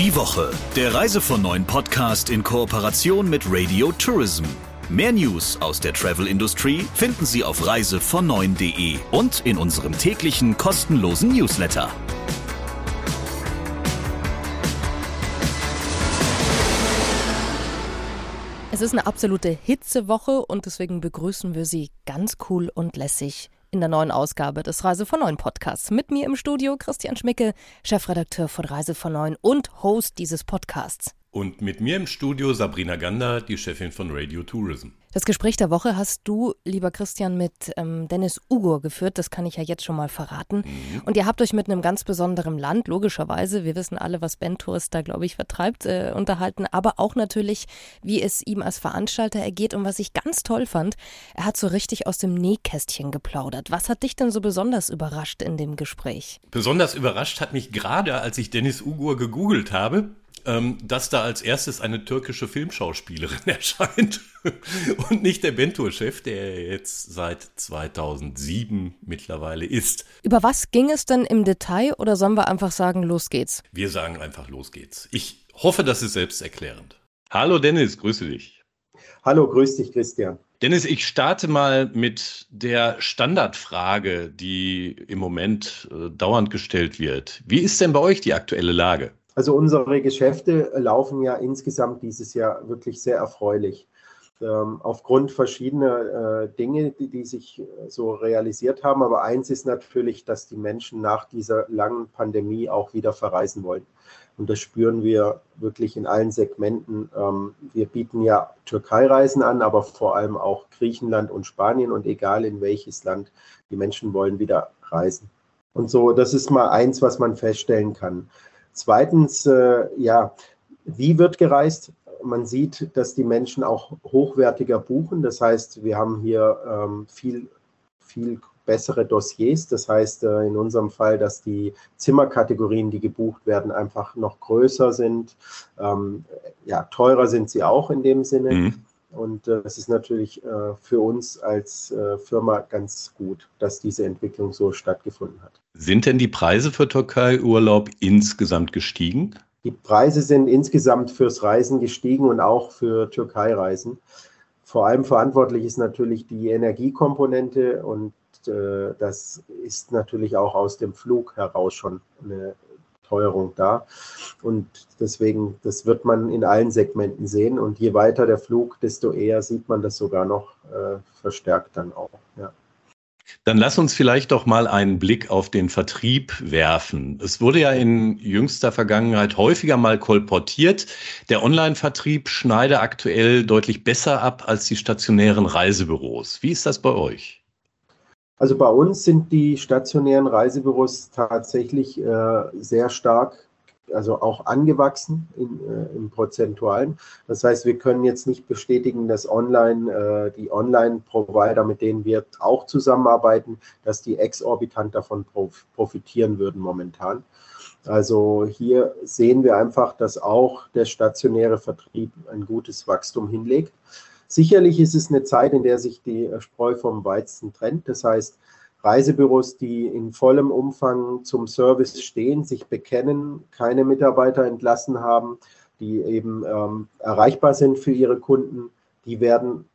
Die 0.00 0.16
Woche, 0.16 0.50
der 0.76 0.94
Reise 0.94 1.20
von 1.20 1.42
neuen 1.42 1.66
Podcast 1.66 2.30
in 2.30 2.42
Kooperation 2.42 3.28
mit 3.28 3.42
Radio 3.46 3.92
Tourism. 3.92 4.44
Mehr 4.88 5.12
News 5.12 5.60
aus 5.60 5.78
der 5.78 5.92
Travel-Industrie 5.92 6.86
finden 6.94 7.26
Sie 7.26 7.44
auf 7.44 7.60
reisevon9.de 7.60 8.98
und 9.10 9.42
in 9.44 9.58
unserem 9.58 9.92
täglichen 9.92 10.56
kostenlosen 10.56 11.34
Newsletter. 11.36 11.90
Es 18.72 18.80
ist 18.80 18.92
eine 18.92 19.06
absolute 19.06 19.50
Hitzewoche 19.50 20.46
und 20.46 20.64
deswegen 20.64 21.02
begrüßen 21.02 21.54
wir 21.54 21.66
Sie 21.66 21.90
ganz 22.06 22.38
cool 22.48 22.70
und 22.74 22.96
lässig 22.96 23.50
in 23.70 23.80
der 23.80 23.88
neuen 23.88 24.10
Ausgabe 24.10 24.62
des 24.62 24.84
Reise 24.84 25.06
von 25.06 25.20
Neuen 25.20 25.36
Podcasts. 25.36 25.90
Mit 25.90 26.10
mir 26.10 26.26
im 26.26 26.36
Studio 26.36 26.76
Christian 26.76 27.16
Schmicke, 27.16 27.54
Chefredakteur 27.84 28.48
von 28.48 28.64
Reise 28.64 28.94
von 28.94 29.12
Neuen 29.12 29.36
und 29.40 29.82
Host 29.82 30.18
dieses 30.18 30.44
Podcasts. 30.44 31.14
Und 31.30 31.62
mit 31.62 31.80
mir 31.80 31.96
im 31.96 32.06
Studio 32.06 32.52
Sabrina 32.52 32.96
Gander, 32.96 33.40
die 33.40 33.56
Chefin 33.56 33.92
von 33.92 34.10
Radio 34.10 34.42
Tourism. 34.42 34.88
Das 35.12 35.24
Gespräch 35.24 35.56
der 35.56 35.70
Woche 35.70 35.96
hast 35.96 36.20
du, 36.22 36.54
lieber 36.64 36.92
Christian, 36.92 37.36
mit 37.36 37.72
ähm, 37.76 38.06
Dennis 38.06 38.40
Ugur 38.48 38.80
geführt. 38.80 39.18
Das 39.18 39.28
kann 39.28 39.44
ich 39.44 39.56
ja 39.56 39.64
jetzt 39.64 39.82
schon 39.82 39.96
mal 39.96 40.08
verraten. 40.08 40.58
Mhm. 40.58 41.02
Und 41.04 41.16
ihr 41.16 41.26
habt 41.26 41.42
euch 41.42 41.52
mit 41.52 41.68
einem 41.68 41.82
ganz 41.82 42.04
besonderen 42.04 42.58
Land, 42.58 42.86
logischerweise, 42.86 43.64
wir 43.64 43.74
wissen 43.74 43.98
alle, 43.98 44.20
was 44.20 44.36
Ben 44.36 44.56
Tourist 44.56 44.94
da, 44.94 45.02
glaube 45.02 45.26
ich, 45.26 45.34
vertreibt, 45.34 45.84
äh, 45.84 46.12
unterhalten. 46.14 46.64
Aber 46.70 46.94
auch 46.98 47.16
natürlich, 47.16 47.66
wie 48.04 48.22
es 48.22 48.40
ihm 48.46 48.62
als 48.62 48.78
Veranstalter 48.78 49.40
ergeht. 49.40 49.74
Und 49.74 49.84
was 49.84 49.98
ich 49.98 50.12
ganz 50.12 50.44
toll 50.44 50.64
fand, 50.64 50.94
er 51.34 51.44
hat 51.44 51.56
so 51.56 51.66
richtig 51.66 52.06
aus 52.06 52.18
dem 52.18 52.34
Nähkästchen 52.34 53.10
geplaudert. 53.10 53.72
Was 53.72 53.88
hat 53.88 54.04
dich 54.04 54.14
denn 54.14 54.30
so 54.30 54.40
besonders 54.40 54.90
überrascht 54.90 55.42
in 55.42 55.56
dem 55.56 55.74
Gespräch? 55.74 56.40
Besonders 56.52 56.94
überrascht 56.94 57.40
hat 57.40 57.52
mich 57.52 57.72
gerade, 57.72 58.20
als 58.20 58.38
ich 58.38 58.50
Dennis 58.50 58.80
Ugur 58.80 59.16
gegoogelt 59.16 59.72
habe, 59.72 60.10
ähm, 60.46 60.78
dass 60.82 61.10
da 61.10 61.22
als 61.22 61.42
erstes 61.42 61.80
eine 61.80 62.04
türkische 62.04 62.48
Filmschauspielerin 62.48 63.40
erscheint 63.46 64.20
und 65.10 65.22
nicht 65.22 65.44
der 65.44 65.52
Bentur-Chef, 65.52 66.22
der 66.22 66.62
jetzt 66.62 67.12
seit 67.12 67.42
2007 67.56 68.94
mittlerweile 69.02 69.66
ist. 69.66 70.04
Über 70.22 70.42
was 70.42 70.70
ging 70.70 70.90
es 70.90 71.04
denn 71.04 71.24
im 71.24 71.44
Detail 71.44 71.94
oder 71.94 72.16
sollen 72.16 72.34
wir 72.34 72.48
einfach 72.48 72.72
sagen, 72.72 73.02
los 73.02 73.30
geht's? 73.30 73.62
Wir 73.72 73.88
sagen 73.88 74.18
einfach, 74.18 74.48
los 74.48 74.72
geht's. 74.72 75.08
Ich 75.12 75.46
hoffe, 75.54 75.84
das 75.84 76.02
ist 76.02 76.14
selbsterklärend. 76.14 77.00
Hallo 77.30 77.58
Dennis, 77.58 77.98
grüße 77.98 78.26
dich. 78.26 78.60
Hallo, 79.22 79.46
grüß 79.46 79.76
dich, 79.76 79.92
Christian. 79.92 80.38
Dennis, 80.62 80.84
ich 80.84 81.06
starte 81.06 81.48
mal 81.48 81.90
mit 81.94 82.46
der 82.50 82.96
Standardfrage, 83.00 84.30
die 84.30 84.92
im 85.08 85.18
Moment 85.18 85.88
äh, 85.90 86.10
dauernd 86.10 86.50
gestellt 86.50 86.98
wird. 86.98 87.42
Wie 87.46 87.60
ist 87.60 87.80
denn 87.80 87.92
bei 87.92 88.00
euch 88.00 88.20
die 88.20 88.34
aktuelle 88.34 88.72
Lage? 88.72 89.12
Also 89.40 89.56
unsere 89.56 90.02
Geschäfte 90.02 90.70
laufen 90.74 91.22
ja 91.22 91.34
insgesamt 91.34 92.02
dieses 92.02 92.34
Jahr 92.34 92.68
wirklich 92.68 93.02
sehr 93.02 93.16
erfreulich. 93.16 93.88
Ähm, 94.42 94.82
aufgrund 94.82 95.32
verschiedener 95.32 96.42
äh, 96.42 96.48
Dinge, 96.50 96.90
die, 96.90 97.08
die, 97.08 97.24
sich 97.24 97.62
so 97.88 98.10
realisiert 98.10 98.84
haben. 98.84 99.02
Aber 99.02 99.22
eins 99.22 99.48
ist 99.48 99.64
natürlich, 99.64 100.26
dass 100.26 100.46
die 100.46 100.58
Menschen 100.58 101.00
nach 101.00 101.24
dieser 101.24 101.64
langen 101.70 102.08
Pandemie 102.08 102.68
auch 102.68 102.92
wieder 102.92 103.14
verreisen 103.14 103.64
wollen. 103.64 103.86
Und 104.36 104.50
das 104.50 104.58
spüren 104.58 105.02
wir 105.02 105.40
wirklich 105.56 105.96
in 105.96 106.06
allen 106.06 106.32
Segmenten. 106.32 107.08
Ähm, 107.16 107.54
wir 107.72 107.86
bieten 107.86 108.20
ja 108.20 108.50
Türkei-Reisen 108.66 109.42
an, 109.42 109.62
aber 109.62 109.84
vor 109.84 110.16
allem 110.16 110.36
auch 110.36 110.68
Griechenland 110.68 111.30
und 111.30 111.46
Spanien. 111.46 111.92
Und 111.92 112.04
egal 112.04 112.44
in 112.44 112.60
welches 112.60 113.04
Land, 113.04 113.32
die 113.70 113.76
Menschen 113.76 114.12
wollen 114.12 114.38
wieder 114.38 114.72
reisen. 114.82 115.30
Und 115.72 115.90
so, 115.90 116.12
das 116.12 116.34
ist 116.34 116.50
mal 116.50 116.68
eins, 116.68 117.00
was 117.00 117.18
man 117.18 117.36
feststellen 117.36 117.94
kann. 117.94 118.28
Zweitens, 118.72 119.46
äh, 119.46 119.86
ja, 119.96 120.34
wie 120.84 121.18
wird 121.18 121.38
gereist? 121.38 121.92
Man 122.22 122.46
sieht, 122.46 122.90
dass 122.96 123.14
die 123.14 123.24
Menschen 123.24 123.64
auch 123.64 123.92
hochwertiger 124.04 124.78
buchen. 124.78 125.22
Das 125.22 125.40
heißt, 125.40 125.82
wir 125.84 125.96
haben 125.96 126.20
hier 126.20 126.58
ähm, 126.66 127.06
viel, 127.08 127.48
viel 128.00 128.40
bessere 128.66 129.04
Dossiers. 129.04 129.66
Das 129.66 129.88
heißt 129.88 130.24
äh, 130.24 130.46
in 130.46 130.56
unserem 130.56 130.90
Fall, 130.90 131.18
dass 131.18 131.42
die 131.42 131.72
Zimmerkategorien, 131.96 132.90
die 132.90 133.00
gebucht 133.00 133.46
werden, 133.46 133.72
einfach 133.72 134.16
noch 134.16 134.38
größer 134.40 134.92
sind. 134.92 135.36
Ähm, 135.78 136.24
ja, 136.64 136.82
teurer 136.84 137.26
sind 137.26 137.50
sie 137.50 137.62
auch 137.62 137.90
in 137.90 138.02
dem 138.02 138.24
Sinne. 138.24 138.52
Mhm. 138.52 138.74
Und 139.12 139.48
äh, 139.48 139.62
ist 139.64 139.88
natürlich 139.88 140.42
äh, 140.44 140.74
für 140.80 141.00
uns 141.00 141.38
als 141.38 141.90
äh, 141.90 142.16
Firma 142.18 142.60
ganz 142.60 143.12
gut, 143.16 143.48
dass 143.58 143.80
diese 143.80 144.04
Entwicklung 144.04 144.52
so 144.52 144.72
stattgefunden 144.72 145.42
hat. 145.42 145.52
Sind 145.74 146.06
denn 146.06 146.18
die 146.18 146.28
Preise 146.28 146.70
für 146.70 146.88
Türkei-Urlaub 146.88 147.88
insgesamt 147.98 148.72
gestiegen? 148.72 149.34
Die 149.64 149.72
Preise 149.72 150.22
sind 150.22 150.46
insgesamt 150.48 151.10
fürs 151.10 151.42
Reisen 151.42 151.80
gestiegen 151.80 152.28
und 152.28 152.40
auch 152.40 152.70
für 152.70 153.10
Türkei-Reisen. 153.10 153.98
Vor 154.62 154.86
allem 154.86 155.04
verantwortlich 155.04 155.64
ist 155.64 155.78
natürlich 155.78 156.26
die 156.26 156.48
Energiekomponente 156.48 157.84
und 157.84 158.12
das 158.46 159.42
ist 159.62 159.92
natürlich 159.92 160.38
auch 160.38 160.54
aus 160.54 160.78
dem 160.78 160.94
Flug 160.94 161.36
heraus 161.36 161.74
schon 161.74 162.00
eine 162.24 162.54
Teuerung 163.10 163.52
da. 163.56 163.86
Und 164.40 164.66
deswegen, 164.98 165.56
das 165.62 165.84
wird 165.84 166.06
man 166.06 166.30
in 166.30 166.44
allen 166.44 166.70
Segmenten 166.70 167.26
sehen. 167.26 167.58
Und 167.58 167.78
je 167.78 167.92
weiter 167.92 168.26
der 168.26 168.38
Flug, 168.38 168.78
desto 168.80 169.12
eher 169.12 169.42
sieht 169.42 169.68
man 169.68 169.82
das 169.82 169.96
sogar 169.96 170.24
noch 170.24 170.54
äh, 170.72 170.98
verstärkt 171.20 171.76
dann 171.76 171.92
auch. 171.92 172.10
Ja. 172.38 172.52
Dann 173.44 173.58
lass 173.58 173.78
uns 173.78 173.94
vielleicht 173.94 174.32
doch 174.32 174.46
mal 174.46 174.66
einen 174.66 174.98
Blick 174.98 175.30
auf 175.30 175.50
den 175.50 175.68
Vertrieb 175.68 176.34
werfen. 176.40 177.20
Es 177.22 177.40
wurde 177.40 177.60
ja 177.60 177.70
in 177.72 178.18
jüngster 178.18 178.72
Vergangenheit 178.72 179.36
häufiger 179.36 179.76
mal 179.76 179.98
kolportiert, 179.98 180.86
der 181.28 181.42
Online-Vertrieb 181.42 182.28
schneide 182.28 182.80
aktuell 182.80 183.44
deutlich 183.44 183.84
besser 183.84 184.22
ab 184.22 184.44
als 184.46 184.66
die 184.66 184.76
stationären 184.76 185.46
Reisebüros. 185.46 186.42
Wie 186.42 186.50
ist 186.50 186.66
das 186.66 186.80
bei 186.80 186.90
euch? 186.90 187.39
Also 188.40 188.56
bei 188.56 188.68
uns 188.68 189.04
sind 189.04 189.30
die 189.32 189.58
stationären 189.58 190.26
Reisebüros 190.26 191.10
tatsächlich 191.10 192.00
äh, 192.00 192.44
sehr 192.54 192.88
stark, 192.88 193.36
also 193.92 194.22
auch 194.22 194.46
angewachsen 194.46 195.28
in, 195.36 195.60
äh, 195.68 195.94
im 195.94 196.08
Prozentualen. 196.08 196.98
Das 197.28 197.44
heißt, 197.44 197.66
wir 197.66 197.76
können 197.76 198.02
jetzt 198.02 198.26
nicht 198.26 198.48
bestätigen, 198.48 199.08
dass 199.08 199.28
online 199.28 199.92
äh, 199.92 200.30
die 200.34 200.50
Online-Provider, 200.50 201.64
mit 201.64 201.82
denen 201.82 202.06
wir 202.06 202.24
auch 202.38 202.64
zusammenarbeiten, 202.64 203.58
dass 203.84 204.00
die 204.00 204.18
exorbitant 204.18 204.94
davon 204.94 205.26
profitieren 205.76 206.38
würden 206.38 206.62
momentan. 206.62 207.22
Also 207.84 208.46
hier 208.46 208.94
sehen 209.04 209.44
wir 209.44 209.58
einfach, 209.58 209.98
dass 209.98 210.16
auch 210.16 210.66
der 210.68 210.86
stationäre 210.86 211.58
Vertrieb 211.58 212.10
ein 212.32 212.46
gutes 212.46 212.88
Wachstum 212.88 213.28
hinlegt. 213.28 213.74
Sicherlich 214.30 214.78
ist 214.78 214.94
es 214.94 215.10
eine 215.10 215.24
Zeit, 215.24 215.52
in 215.54 215.64
der 215.64 215.80
sich 215.80 216.02
die 216.02 216.26
äh, 216.26 216.40
Spreu 216.40 216.76
vom 216.76 217.04
Weizen 217.04 217.52
trennt. 217.52 217.88
Das 217.88 218.04
heißt, 218.04 218.38
Reisebüros, 218.82 219.56
die 219.56 219.86
in 219.86 220.12
vollem 220.12 220.52
Umfang 220.52 221.24
zum 221.24 221.48
Service 221.48 222.00
stehen, 222.00 222.44
sich 222.44 222.68
bekennen, 222.68 223.42
keine 223.50 223.84
Mitarbeiter 223.84 224.44
entlassen 224.44 225.00
haben, 225.00 225.38
die 225.80 226.00
eben 226.02 226.44
ähm, 226.46 226.86
erreichbar 227.00 227.54
sind 227.54 227.80
für 227.80 227.90
ihre 227.90 228.20
Kunden, 228.20 228.70
die 229.04 229.18
werden 229.18 229.68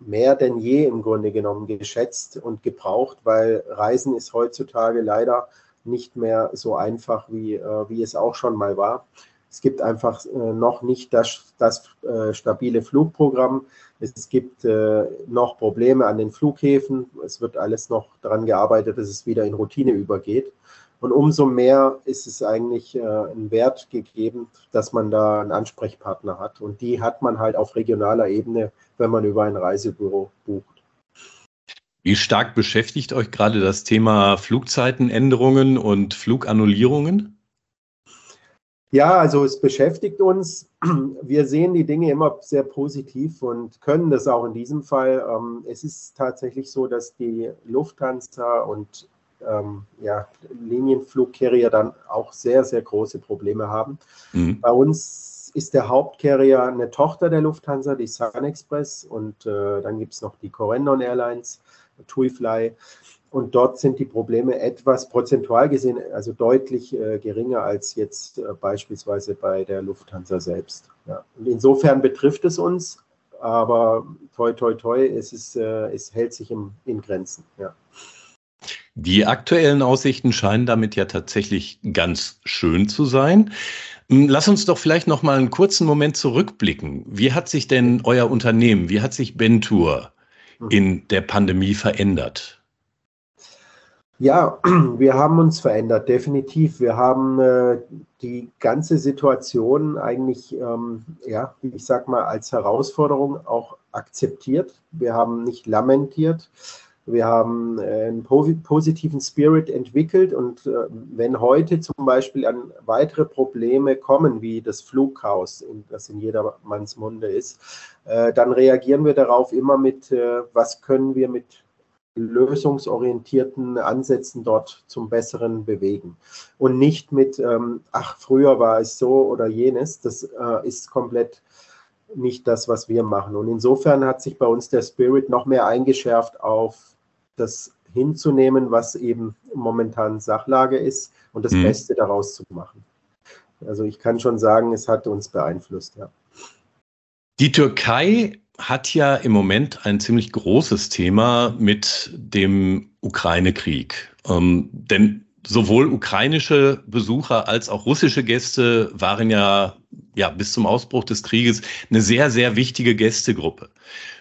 mehr 0.00 0.34
denn 0.34 0.58
je 0.58 0.86
im 0.86 1.02
Grunde 1.02 1.30
genommen 1.30 1.68
geschätzt 1.68 2.36
und 2.36 2.64
gebraucht, 2.64 3.18
weil 3.22 3.62
Reisen 3.68 4.16
ist 4.16 4.32
heutzutage 4.32 5.02
leider 5.02 5.46
nicht 5.84 6.16
mehr 6.16 6.50
so 6.52 6.74
einfach, 6.74 7.28
wie, 7.30 7.54
äh, 7.54 7.88
wie 7.88 8.02
es 8.02 8.16
auch 8.16 8.34
schon 8.34 8.56
mal 8.56 8.76
war. 8.76 9.06
Es 9.50 9.60
gibt 9.60 9.82
einfach 9.82 10.24
äh, 10.26 10.52
noch 10.52 10.82
nicht 10.82 11.12
das, 11.12 11.52
das 11.58 11.90
äh, 12.02 12.32
stabile 12.32 12.82
Flugprogramm. 12.82 13.66
Es 13.98 14.28
gibt 14.28 14.64
äh, 14.64 15.04
noch 15.26 15.58
Probleme 15.58 16.06
an 16.06 16.18
den 16.18 16.30
Flughäfen. 16.30 17.10
Es 17.24 17.40
wird 17.40 17.56
alles 17.56 17.90
noch 17.90 18.08
daran 18.22 18.46
gearbeitet, 18.46 18.96
dass 18.96 19.08
es 19.08 19.26
wieder 19.26 19.44
in 19.44 19.54
Routine 19.54 19.90
übergeht. 19.90 20.52
Und 21.00 21.12
umso 21.12 21.46
mehr 21.46 21.98
ist 22.04 22.26
es 22.26 22.42
eigentlich 22.42 22.94
äh, 22.94 23.00
ein 23.00 23.50
Wert 23.50 23.88
gegeben, 23.90 24.48
dass 24.70 24.92
man 24.92 25.10
da 25.10 25.40
einen 25.40 25.52
Ansprechpartner 25.52 26.38
hat. 26.38 26.60
Und 26.60 26.80
die 26.80 27.00
hat 27.00 27.20
man 27.22 27.38
halt 27.38 27.56
auf 27.56 27.74
regionaler 27.74 28.28
Ebene, 28.28 28.70
wenn 28.98 29.10
man 29.10 29.24
über 29.24 29.44
ein 29.44 29.56
Reisebüro 29.56 30.30
bucht. 30.46 30.64
Wie 32.02 32.16
stark 32.16 32.54
beschäftigt 32.54 33.12
euch 33.12 33.30
gerade 33.30 33.60
das 33.60 33.84
Thema 33.84 34.36
Flugzeitenänderungen 34.36 35.76
und 35.76 36.14
Flugannullierungen? 36.14 37.39
Ja, 38.92 39.18
also 39.18 39.44
es 39.44 39.60
beschäftigt 39.60 40.20
uns. 40.20 40.68
Wir 41.22 41.46
sehen 41.46 41.74
die 41.74 41.84
Dinge 41.84 42.10
immer 42.10 42.38
sehr 42.40 42.64
positiv 42.64 43.42
und 43.42 43.80
können 43.80 44.10
das 44.10 44.26
auch 44.26 44.44
in 44.44 44.52
diesem 44.52 44.82
Fall. 44.82 45.24
Ähm, 45.28 45.64
es 45.68 45.84
ist 45.84 46.16
tatsächlich 46.16 46.70
so, 46.70 46.86
dass 46.86 47.14
die 47.16 47.50
Lufthansa 47.64 48.62
und 48.62 49.08
ähm, 49.48 49.84
ja, 50.00 50.26
Linienflugcarrier 50.60 51.70
dann 51.70 51.92
auch 52.08 52.32
sehr, 52.32 52.64
sehr 52.64 52.82
große 52.82 53.20
Probleme 53.20 53.68
haben. 53.68 53.98
Mhm. 54.32 54.60
Bei 54.60 54.70
uns 54.70 55.50
ist 55.54 55.74
der 55.74 55.88
Hauptcarrier 55.88 56.62
eine 56.64 56.90
Tochter 56.90 57.30
der 57.30 57.40
Lufthansa, 57.40 57.94
die 57.94 58.06
Sun 58.06 58.44
Express, 58.44 59.04
und 59.04 59.46
äh, 59.46 59.80
dann 59.80 59.98
gibt 59.98 60.12
es 60.14 60.22
noch 60.22 60.36
die 60.36 60.50
Corendon 60.50 61.00
Airlines, 61.00 61.60
TuiFly. 62.06 62.72
Und 63.30 63.54
dort 63.54 63.78
sind 63.78 63.98
die 64.00 64.04
Probleme 64.04 64.58
etwas 64.58 65.08
prozentual 65.08 65.68
gesehen, 65.68 65.98
also 66.12 66.32
deutlich 66.32 66.92
äh, 66.92 67.18
geringer 67.18 67.62
als 67.62 67.94
jetzt 67.94 68.38
äh, 68.38 68.42
beispielsweise 68.60 69.34
bei 69.34 69.64
der 69.64 69.82
Lufthansa 69.82 70.40
selbst. 70.40 70.88
Ja. 71.06 71.24
insofern 71.44 72.02
betrifft 72.02 72.44
es 72.44 72.58
uns, 72.58 72.98
aber 73.40 74.06
toi, 74.34 74.52
toi, 74.52 74.74
toi, 74.74 75.06
es, 75.06 75.32
ist, 75.32 75.56
äh, 75.56 75.90
es 75.92 76.14
hält 76.14 76.34
sich 76.34 76.50
im, 76.50 76.72
in 76.84 77.00
Grenzen. 77.00 77.44
Ja. 77.58 77.74
Die 78.94 79.24
aktuellen 79.24 79.80
Aussichten 79.80 80.32
scheinen 80.32 80.66
damit 80.66 80.96
ja 80.96 81.06
tatsächlich 81.06 81.78
ganz 81.92 82.40
schön 82.44 82.88
zu 82.88 83.04
sein. 83.04 83.52
Hm, 84.10 84.28
lass 84.28 84.48
uns 84.48 84.66
doch 84.66 84.76
vielleicht 84.76 85.06
noch 85.06 85.22
mal 85.22 85.38
einen 85.38 85.50
kurzen 85.50 85.86
Moment 85.86 86.16
zurückblicken. 86.16 87.04
Wie 87.06 87.32
hat 87.32 87.48
sich 87.48 87.68
denn 87.68 88.02
euer 88.04 88.30
Unternehmen, 88.30 88.88
wie 88.88 89.00
hat 89.00 89.14
sich 89.14 89.36
Bentour 89.36 90.12
hm. 90.58 90.68
in 90.70 91.08
der 91.08 91.22
Pandemie 91.22 91.74
verändert? 91.74 92.59
Ja, 94.20 94.58
wir 94.98 95.14
haben 95.14 95.38
uns 95.38 95.60
verändert, 95.60 96.06
definitiv. 96.10 96.78
Wir 96.78 96.94
haben 96.94 97.40
äh, 97.40 97.78
die 98.20 98.50
ganze 98.60 98.98
Situation 98.98 99.96
eigentlich, 99.96 100.54
ähm, 100.54 101.06
ja, 101.26 101.54
ich 101.62 101.86
sag 101.86 102.06
mal, 102.06 102.24
als 102.24 102.52
Herausforderung 102.52 103.46
auch 103.46 103.78
akzeptiert. 103.92 104.74
Wir 104.90 105.14
haben 105.14 105.42
nicht 105.44 105.66
lamentiert. 105.66 106.50
Wir 107.06 107.24
haben 107.24 107.78
äh, 107.78 108.08
einen 108.08 108.22
positiven 108.22 109.22
Spirit 109.22 109.70
entwickelt 109.70 110.34
und 110.34 110.66
äh, 110.66 110.70
wenn 110.90 111.40
heute 111.40 111.80
zum 111.80 112.04
Beispiel 112.04 112.46
an 112.46 112.72
weitere 112.84 113.24
Probleme 113.24 113.96
kommen, 113.96 114.42
wie 114.42 114.60
das 114.60 114.82
Flughaus, 114.82 115.64
das 115.88 116.10
in 116.10 116.20
jedermanns 116.20 116.98
Munde 116.98 117.28
ist, 117.28 117.58
äh, 118.04 118.34
dann 118.34 118.52
reagieren 118.52 119.02
wir 119.06 119.14
darauf 119.14 119.54
immer 119.54 119.78
mit, 119.78 120.12
was 120.52 120.82
können 120.82 121.14
wir 121.14 121.30
mit 121.30 121.64
lösungsorientierten 122.16 123.78
Ansätzen 123.78 124.44
dort 124.44 124.84
zum 124.86 125.08
Besseren 125.08 125.64
bewegen. 125.64 126.16
Und 126.58 126.78
nicht 126.78 127.12
mit, 127.12 127.38
ähm, 127.38 127.82
ach, 127.92 128.16
früher 128.18 128.58
war 128.58 128.80
es 128.80 128.98
so 128.98 129.26
oder 129.26 129.46
jenes. 129.46 130.00
Das 130.00 130.24
äh, 130.24 130.66
ist 130.66 130.90
komplett 130.90 131.42
nicht 132.14 132.46
das, 132.48 132.68
was 132.68 132.88
wir 132.88 133.02
machen. 133.02 133.36
Und 133.36 133.48
insofern 133.48 134.04
hat 134.04 134.20
sich 134.22 134.38
bei 134.38 134.46
uns 134.46 134.68
der 134.68 134.82
Spirit 134.82 135.28
noch 135.28 135.46
mehr 135.46 135.66
eingeschärft 135.66 136.40
auf 136.40 136.94
das 137.36 137.72
hinzunehmen, 137.92 138.70
was 138.70 138.94
eben 138.94 139.36
momentan 139.54 140.20
Sachlage 140.20 140.76
ist 140.76 141.12
und 141.32 141.44
das 141.44 141.52
mhm. 141.52 141.64
Beste 141.64 141.94
daraus 141.94 142.34
zu 142.34 142.44
machen. 142.50 142.84
Also 143.66 143.84
ich 143.84 143.98
kann 143.98 144.18
schon 144.18 144.38
sagen, 144.38 144.72
es 144.72 144.88
hat 144.88 145.06
uns 145.06 145.28
beeinflusst, 145.28 145.96
ja. 145.96 146.10
Die 147.38 147.52
Türkei 147.52 148.38
hat 148.60 148.94
ja 148.94 149.16
im 149.16 149.32
Moment 149.32 149.84
ein 149.84 150.00
ziemlich 150.00 150.32
großes 150.32 150.88
Thema 150.88 151.54
mit 151.58 152.10
dem 152.14 152.90
Ukraine-Krieg. 153.00 154.14
Ähm, 154.28 154.68
denn 154.72 155.24
sowohl 155.46 155.86
ukrainische 155.86 156.82
Besucher 156.86 157.48
als 157.48 157.68
auch 157.68 157.86
russische 157.86 158.22
Gäste 158.22 158.90
waren 158.92 159.30
ja, 159.30 159.76
ja 160.14 160.30
bis 160.30 160.52
zum 160.52 160.66
Ausbruch 160.66 161.04
des 161.04 161.22
Krieges 161.22 161.62
eine 161.90 162.02
sehr, 162.02 162.30
sehr 162.30 162.56
wichtige 162.56 162.94
Gästegruppe. 162.94 163.70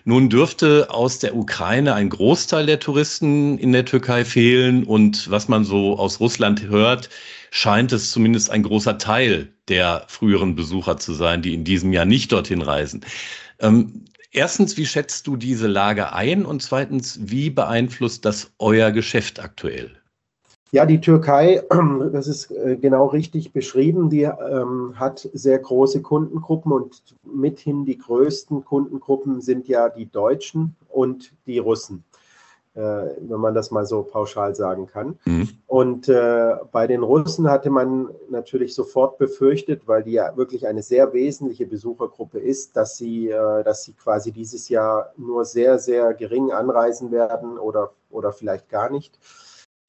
Nun 0.05 0.29
dürfte 0.29 0.87
aus 0.89 1.19
der 1.19 1.35
Ukraine 1.35 1.93
ein 1.93 2.09
Großteil 2.09 2.65
der 2.65 2.79
Touristen 2.79 3.57
in 3.57 3.73
der 3.73 3.85
Türkei 3.85 4.23
fehlen 4.23 4.85
und 4.85 5.29
was 5.29 5.49
man 5.49 5.65
so 5.65 5.99
aus 5.99 6.19
Russland 6.19 6.63
hört, 6.63 7.09
scheint 7.51 7.91
es 7.91 8.11
zumindest 8.11 8.49
ein 8.49 8.63
großer 8.63 8.97
Teil 8.97 9.49
der 9.67 10.05
früheren 10.07 10.55
Besucher 10.55 10.97
zu 10.97 11.13
sein, 11.13 11.41
die 11.41 11.53
in 11.53 11.63
diesem 11.63 11.91
Jahr 11.93 12.05
nicht 12.05 12.31
dorthin 12.31 12.61
reisen. 12.61 13.05
Ähm, 13.59 14.05
Erstens, 14.31 14.77
wie 14.77 14.85
schätzt 14.85 15.25
du 15.25 15.37
diese 15.37 15.67
Lage 15.67 16.13
ein? 16.13 16.45
Und 16.45 16.61
zweitens, 16.61 17.19
wie 17.21 17.49
beeinflusst 17.49 18.25
das 18.25 18.51
euer 18.59 18.91
Geschäft 18.91 19.39
aktuell? 19.39 19.91
Ja, 20.71 20.85
die 20.85 21.01
Türkei, 21.01 21.63
das 22.13 22.27
ist 22.27 22.51
äh, 22.51 22.77
genau 22.79 23.07
richtig 23.07 23.53
beschrieben, 23.53 24.09
die 24.11 24.23
ähm, 24.23 24.93
hat 24.95 25.27
sehr 25.33 25.57
große 25.57 26.03
Kundengruppen 26.03 26.71
und 26.71 27.01
mithin 27.23 27.85
die 27.85 27.97
größten 27.97 28.63
Kundengruppen 28.65 29.41
sind 29.41 29.67
ja 29.67 29.89
die 29.89 30.05
Deutschen 30.05 30.75
und 30.89 31.33
die 31.47 31.57
Russen. 31.57 32.03
Äh, 32.79 33.17
wenn 33.19 33.41
man 33.41 33.53
das 33.53 33.71
mal 33.71 33.85
so 33.85 34.03
pauschal 34.03 34.55
sagen 34.55 34.87
kann. 34.87 35.19
Mhm. 35.25 35.49
Und 35.67 36.07
äh, 36.07 36.55
bei 36.71 36.87
den 36.87 37.03
Russen 37.03 37.49
hatte 37.49 37.69
man 37.69 38.07
natürlich 38.29 38.73
sofort 38.73 39.17
befürchtet, 39.17 39.85
weil 39.85 40.03
die 40.03 40.13
ja 40.13 40.37
wirklich 40.37 40.65
eine 40.65 40.81
sehr 40.81 41.11
wesentliche 41.11 41.65
Besuchergruppe 41.65 42.39
ist, 42.39 42.77
dass 42.77 42.95
sie, 42.95 43.27
äh, 43.27 43.63
dass 43.65 43.83
sie 43.83 43.91
quasi 43.91 44.31
dieses 44.31 44.69
Jahr 44.69 45.11
nur 45.17 45.43
sehr, 45.43 45.77
sehr 45.77 46.13
gering 46.13 46.53
anreisen 46.53 47.11
werden 47.11 47.57
oder, 47.57 47.91
oder 48.09 48.31
vielleicht 48.31 48.69
gar 48.69 48.89
nicht. 48.89 49.19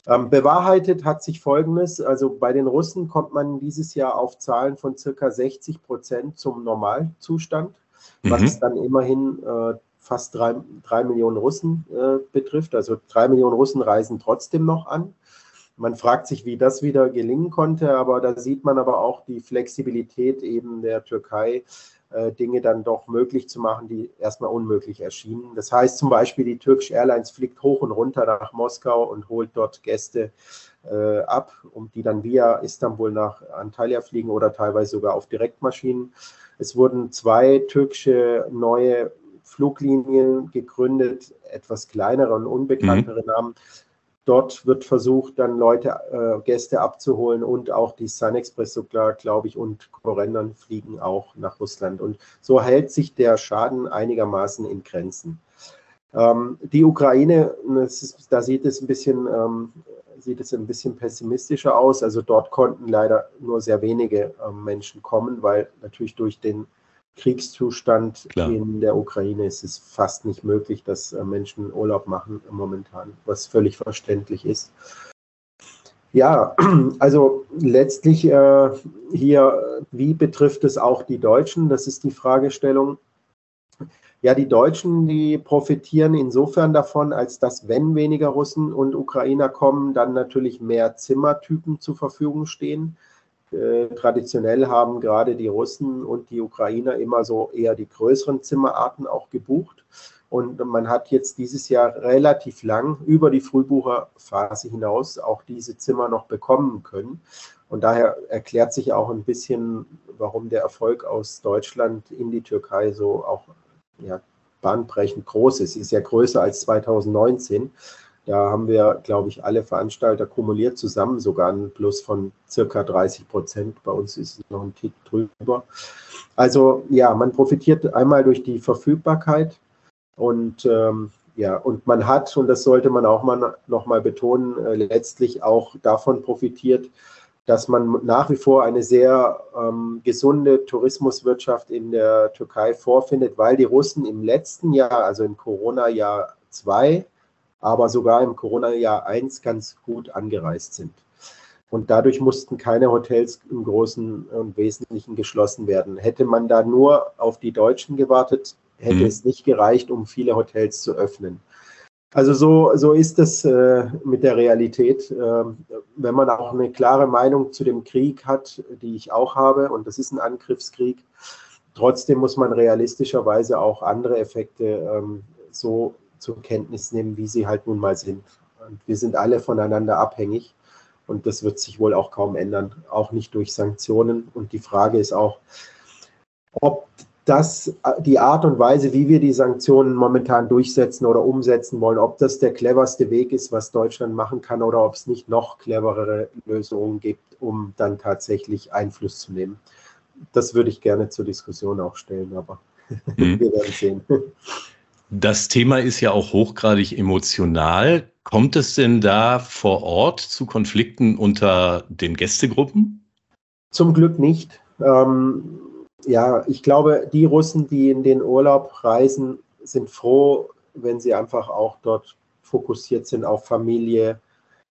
Ähm, 0.08 0.28
bewahrheitet 0.28 1.04
hat 1.04 1.22
sich 1.22 1.40
Folgendes, 1.40 2.00
also 2.00 2.28
bei 2.40 2.52
den 2.52 2.66
Russen 2.66 3.06
kommt 3.06 3.32
man 3.32 3.60
dieses 3.60 3.94
Jahr 3.94 4.19
auf 4.19 4.37
Zahlen 4.38 4.76
von 4.76 4.96
circa 4.96 5.31
60 5.31 5.81
Prozent 5.81 6.38
zum 6.40 6.64
Normalzustand, 6.64 7.76
was 8.25 8.56
mhm. 8.56 8.60
dann 8.60 8.76
immerhin 8.78 9.38
äh, 9.44 9.75
fast 10.00 10.35
drei, 10.35 10.56
drei 10.82 11.05
Millionen 11.05 11.37
Russen 11.37 11.87
äh, 11.91 12.19
betrifft. 12.32 12.75
Also 12.75 12.97
drei 13.08 13.29
Millionen 13.29 13.55
Russen 13.55 13.82
reisen 13.82 14.19
trotzdem 14.19 14.64
noch 14.64 14.87
an. 14.87 15.14
Man 15.76 15.97
fragt 15.97 16.26
sich, 16.26 16.44
wie 16.44 16.58
das 16.58 16.82
wieder 16.82 17.08
gelingen 17.08 17.50
konnte, 17.50 17.97
aber 17.97 18.20
da 18.20 18.38
sieht 18.38 18.64
man 18.64 18.79
aber 18.79 18.99
auch 18.99 19.25
die 19.25 19.41
Flexibilität 19.41 20.43
eben 20.43 20.82
der 20.82 21.05
Türkei, 21.05 21.64
äh, 22.11 22.32
Dinge 22.32 22.61
dann 22.61 22.85
doch 22.85 23.06
möglich 23.06 23.49
zu 23.49 23.61
machen, 23.61 23.88
die 23.88 24.11
erstmal 24.19 24.50
unmöglich 24.50 25.00
erschienen. 25.00 25.52
Das 25.55 25.73
heißt 25.73 25.97
zum 25.97 26.11
Beispiel, 26.11 26.44
die 26.44 26.58
Turkish 26.58 26.91
Airlines 26.91 27.31
fliegt 27.31 27.62
hoch 27.62 27.81
und 27.82 27.93
runter 27.93 28.26
nach 28.26 28.52
Moskau 28.52 29.05
und 29.05 29.29
holt 29.29 29.50
dort 29.55 29.82
Gäste 29.82 30.32
äh, 30.91 31.20
ab, 31.20 31.52
um 31.73 31.91
die 31.94 32.02
dann 32.02 32.23
via 32.25 32.56
Istanbul 32.56 33.12
nach 33.12 33.49
Antalya 33.50 34.00
fliegen 34.00 34.31
oder 34.31 34.52
teilweise 34.52 34.91
sogar 34.91 35.14
auf 35.14 35.29
Direktmaschinen. 35.29 36.12
Es 36.58 36.76
wurden 36.76 37.11
zwei 37.11 37.62
türkische 37.69 38.47
neue 38.50 39.12
Fluglinien 39.50 40.50
gegründet, 40.52 41.35
etwas 41.50 41.88
kleinere 41.88 42.35
und 42.35 42.47
unbekanntere 42.47 43.20
mhm. 43.20 43.26
Namen. 43.26 43.55
Dort 44.25 44.64
wird 44.64 44.85
versucht, 44.85 45.41
dann 45.41 45.58
Leute, 45.58 45.97
äh, 46.12 46.41
Gäste 46.44 46.81
abzuholen 46.81 47.43
und 47.43 47.73
auch 47.73 47.97
die 47.97 48.06
Sun 48.06 48.37
Express 48.37 48.75
sogar, 48.75 49.14
glaube 49.14 49.49
ich, 49.49 49.56
und 49.56 49.91
Korrendern 49.91 50.55
fliegen 50.55 51.00
auch 51.00 51.35
nach 51.35 51.58
Russland. 51.58 52.00
Und 52.00 52.19
so 52.41 52.62
hält 52.62 52.93
sich 52.93 53.14
der 53.14 53.37
Schaden 53.37 53.88
einigermaßen 53.88 54.64
in 54.67 54.85
Grenzen. 54.85 55.41
Ähm, 56.14 56.58
die 56.62 56.85
Ukraine, 56.85 57.55
ist, 57.82 58.29
da 58.31 58.43
sieht 58.43 58.64
es 58.67 58.81
ein 58.81 58.87
bisschen, 58.87 59.26
ähm, 59.26 59.73
sieht 60.20 60.41
es 60.41 60.52
ein 60.52 60.67
bisschen 60.67 60.94
pessimistischer 60.94 61.76
aus. 61.76 62.05
Also 62.05 62.23
dort 62.23 62.52
konnten 62.52 62.87
leider 62.87 63.29
nur 63.41 63.61
sehr 63.61 63.82
wenige 63.82 64.32
ähm, 64.47 64.62
Menschen 64.62 65.02
kommen, 65.02 65.43
weil 65.43 65.69
natürlich 65.82 66.14
durch 66.14 66.38
den 66.38 66.66
Kriegszustand 67.17 68.29
Klar. 68.31 68.50
in 68.50 68.81
der 68.81 68.97
Ukraine 68.97 69.47
ist 69.47 69.62
es 69.64 69.79
fast 69.79 70.25
nicht 70.25 70.45
möglich, 70.45 70.83
dass 70.85 71.12
äh, 71.12 71.25
Menschen 71.25 71.73
Urlaub 71.73 72.07
machen 72.07 72.40
momentan, 72.50 73.12
was 73.26 73.47
völlig 73.47 73.76
verständlich 73.76 74.47
ist. 74.47 74.73
Ja, 76.12 76.57
also 76.99 77.45
letztlich 77.59 78.25
äh, 78.25 78.71
hier, 79.12 79.85
wie 79.90 80.14
betrifft 80.14 80.64
es 80.64 80.79
auch 80.79 81.02
die 81.02 81.19
Deutschen? 81.19 81.69
Das 81.69 81.87
ist 81.87 82.05
die 82.05 82.11
Fragestellung. 82.11 82.99
Ja, 84.23 84.35
die 84.35 84.49
Deutschen, 84.49 85.07
die 85.07 85.38
profitieren 85.38 86.12
insofern 86.12 86.75
davon, 86.75 87.14
als 87.14 87.38
dass, 87.38 87.69
wenn 87.69 87.95
weniger 87.95 88.29
Russen 88.29 88.73
und 88.73 88.95
Ukrainer 88.95 89.49
kommen, 89.49 89.95
dann 89.95 90.12
natürlich 90.12 90.61
mehr 90.61 90.97
Zimmertypen 90.97 91.81
zur 91.81 91.97
Verfügung 91.97 92.45
stehen. 92.45 92.99
Äh, 93.52 93.88
traditionell 93.97 94.66
haben 94.66 95.00
gerade 95.00 95.35
die 95.35 95.49
Russen 95.49 96.04
und 96.04 96.30
die 96.30 96.40
Ukrainer 96.40 96.97
immer 96.97 97.25
so 97.25 97.50
eher 97.52 97.75
die 97.75 97.88
größeren 97.88 98.42
Zimmerarten 98.42 99.07
auch 99.07 99.28
gebucht. 99.30 99.85
Und 100.28 100.64
man 100.64 100.88
hat 100.88 101.11
jetzt 101.11 101.38
dieses 101.38 101.69
Jahr 101.69 101.97
relativ 101.97 102.62
lang 102.62 102.99
über 103.04 103.30
die 103.30 103.40
Frühbucherphase 103.40 104.69
hinaus 104.69 105.19
auch 105.19 105.42
diese 105.42 105.76
Zimmer 105.76 106.09
noch 106.09 106.26
bekommen 106.26 106.85
können. 106.85 107.21
Und 107.69 107.83
daher 107.83 108.16
erklärt 108.28 108.73
sich 108.73 108.92
auch 108.92 109.11
ein 109.11 109.25
bisschen, 109.25 109.87
warum 110.19 110.49
der 110.49 110.62
Erfolg 110.62 111.04
aus 111.04 111.40
Deutschland 111.40 112.12
in 112.12 112.30
die 112.30 112.42
Türkei 112.42 112.92
so 112.92 113.25
auch 113.25 113.42
ja, 113.99 114.21
bahnbrechend 114.61 115.26
groß 115.26 115.61
ist. 115.61 115.73
Sie 115.73 115.80
ist 115.80 115.90
ja 115.90 116.00
größer 116.00 116.40
als 116.40 116.61
2019. 116.61 117.73
Da 118.27 118.50
haben 118.50 118.69
wir, 118.69 119.00
glaube 119.03 119.29
ich, 119.29 119.43
alle 119.43 119.65
Veranstalter 119.65 120.27
kumuliert 120.27 120.79
zusammen 120.79 121.21
sogar 121.21 121.49
einen 121.49 121.71
Plus 121.71 122.00
von 122.00 122.33
circa 122.49 122.83
30 122.85 123.29
Prozent. 123.29 123.83
Bei 123.83 123.93
uns 123.93 124.17
ist 124.17 124.39
es 124.39 124.50
noch 124.50 124.62
ein 124.62 124.75
Tick 124.75 124.93
drüber. 125.05 125.65
Also 126.37 126.85
ja, 126.91 127.15
man 127.15 127.33
profitiert 127.33 127.95
einmal 127.95 128.25
durch 128.25 128.43
die 128.43 128.59
Verfügbarkeit 128.59 129.59
und 130.17 130.65
ähm, 130.67 131.11
ja, 131.37 131.57
und 131.57 131.87
man 131.87 132.07
hat, 132.07 132.37
und 132.37 132.49
das 132.49 132.62
sollte 132.62 132.91
man 132.91 133.07
auch 133.07 133.23
mal 133.23 133.57
noch 133.67 133.87
mal 133.87 134.03
betonen, 134.03 134.67
äh, 134.67 134.75
letztlich 134.75 135.43
auch 135.43 135.75
davon 135.81 136.23
profitiert, 136.23 136.91
dass 137.47 137.69
man 137.69 138.05
nach 138.05 138.31
wie 138.31 138.37
vor 138.37 138.62
eine 138.62 138.83
sehr 138.83 139.41
ähm, 139.59 140.03
gesunde 140.05 140.67
Tourismuswirtschaft 140.67 141.71
in 141.71 141.91
der 141.91 142.33
Türkei 142.33 142.75
vorfindet, 142.75 143.39
weil 143.39 143.57
die 143.57 143.65
Russen 143.65 144.05
im 144.07 144.23
letzten 144.23 144.73
Jahr, 144.73 145.05
also 145.05 145.25
im 145.25 145.37
Corona-Jahr 145.37 146.35
2, 146.50 147.07
aber 147.61 147.88
sogar 147.88 148.23
im 148.23 148.37
Corona-Jahr 148.37 149.07
1 149.07 149.43
ganz 149.43 149.76
gut 149.85 150.11
angereist 150.11 150.75
sind. 150.75 150.93
Und 151.71 151.88
dadurch 151.90 152.21
mussten 152.21 152.59
keine 152.59 152.90
Hotels 152.90 153.40
im 153.49 153.62
Großen 153.62 154.26
und 154.26 154.57
Wesentlichen 154.57 155.14
geschlossen 155.14 155.69
werden. 155.69 155.99
Hätte 155.99 156.25
man 156.25 156.49
da 156.49 156.64
nur 156.64 157.12
auf 157.17 157.38
die 157.38 157.52
Deutschen 157.52 157.97
gewartet, 157.97 158.57
hätte 158.79 158.97
mhm. 158.97 159.07
es 159.07 159.25
nicht 159.25 159.45
gereicht, 159.45 159.90
um 159.90 160.07
viele 160.07 160.35
Hotels 160.35 160.83
zu 160.83 160.95
öffnen. 160.95 161.40
Also 162.12 162.35
so, 162.35 162.73
so 162.75 162.93
ist 162.93 163.21
es 163.21 163.45
äh, 163.45 163.87
mit 164.05 164.25
der 164.25 164.37
Realität. 164.37 165.12
Äh, 165.12 165.45
wenn 165.95 166.14
man 166.14 166.29
auch 166.29 166.52
eine 166.52 166.73
klare 166.73 167.07
Meinung 167.07 167.52
zu 167.52 167.62
dem 167.62 167.85
Krieg 167.85 168.26
hat, 168.26 168.64
die 168.83 168.97
ich 168.97 169.12
auch 169.12 169.37
habe, 169.37 169.71
und 169.71 169.87
das 169.87 169.99
ist 169.99 170.11
ein 170.11 170.19
Angriffskrieg, 170.19 170.99
trotzdem 171.75 172.19
muss 172.19 172.37
man 172.37 172.52
realistischerweise 172.52 173.61
auch 173.61 173.83
andere 173.83 174.19
Effekte 174.19 174.64
ähm, 174.64 175.23
so 175.52 175.95
zur 176.21 176.41
Kenntnis 176.43 176.93
nehmen, 176.93 177.17
wie 177.17 177.27
sie 177.27 177.47
halt 177.47 177.67
nun 177.67 177.79
mal 177.79 177.97
sind. 177.97 178.23
Und 178.69 178.81
wir 178.87 178.97
sind 178.97 179.17
alle 179.17 179.41
voneinander 179.41 179.99
abhängig. 179.99 180.55
Und 181.07 181.27
das 181.27 181.43
wird 181.43 181.59
sich 181.59 181.81
wohl 181.81 181.93
auch 181.93 182.12
kaum 182.12 182.37
ändern, 182.37 182.73
auch 182.89 183.11
nicht 183.11 183.35
durch 183.35 183.53
Sanktionen. 183.53 184.29
Und 184.33 184.53
die 184.53 184.61
Frage 184.61 184.99
ist 184.99 185.12
auch, 185.12 185.41
ob 186.53 186.87
das 187.25 187.75
die 188.00 188.19
Art 188.19 188.45
und 188.45 188.59
Weise, 188.59 188.93
wie 188.93 189.09
wir 189.09 189.21
die 189.21 189.33
Sanktionen 189.33 189.95
momentan 189.95 190.49
durchsetzen 190.49 191.07
oder 191.07 191.23
umsetzen 191.23 191.81
wollen, 191.81 191.99
ob 191.99 192.19
das 192.19 192.39
der 192.39 192.53
cleverste 192.53 193.11
Weg 193.11 193.33
ist, 193.33 193.53
was 193.53 193.71
Deutschland 193.73 194.15
machen 194.15 194.41
kann, 194.41 194.62
oder 194.62 194.85
ob 194.85 194.95
es 194.95 195.07
nicht 195.07 195.29
noch 195.29 195.59
cleverere 195.59 196.29
Lösungen 196.47 197.00
gibt, 197.00 197.37
um 197.41 197.73
dann 197.77 197.99
tatsächlich 197.99 198.73
Einfluss 198.73 199.19
zu 199.19 199.33
nehmen. 199.33 199.59
Das 200.33 200.55
würde 200.55 200.71
ich 200.71 200.81
gerne 200.81 201.09
zur 201.09 201.25
Diskussion 201.25 201.81
auch 201.81 201.97
stellen, 201.97 202.37
aber 202.37 202.61
mhm. 203.17 203.41
wir 203.41 203.53
werden 203.53 203.73
sehen. 203.73 204.05
Das 205.12 205.49
Thema 205.49 205.81
ist 205.81 206.00
ja 206.00 206.12
auch 206.12 206.33
hochgradig 206.33 206.97
emotional. 206.97 208.09
Kommt 208.23 208.55
es 208.55 208.76
denn 208.76 209.00
da 209.00 209.40
vor 209.40 209.83
Ort 209.83 210.21
zu 210.21 210.47
Konflikten 210.47 211.19
unter 211.19 211.85
den 211.88 212.17
Gästegruppen? 212.17 213.05
Zum 213.73 213.93
Glück 213.93 214.21
nicht. 214.21 214.61
Ähm, 214.81 215.59
ja, 216.07 216.45
ich 216.47 216.62
glaube, 216.62 217.09
die 217.12 217.25
Russen, 217.25 217.67
die 217.67 217.90
in 217.90 218.05
den 218.05 218.23
Urlaub 218.23 218.85
reisen, 218.85 219.40
sind 219.64 219.90
froh, 219.90 220.50
wenn 220.75 221.00
sie 221.00 221.12
einfach 221.12 221.49
auch 221.49 221.79
dort 221.83 222.17
fokussiert 222.43 223.09
sind 223.09 223.25
auf 223.25 223.47
Familie, 223.47 224.21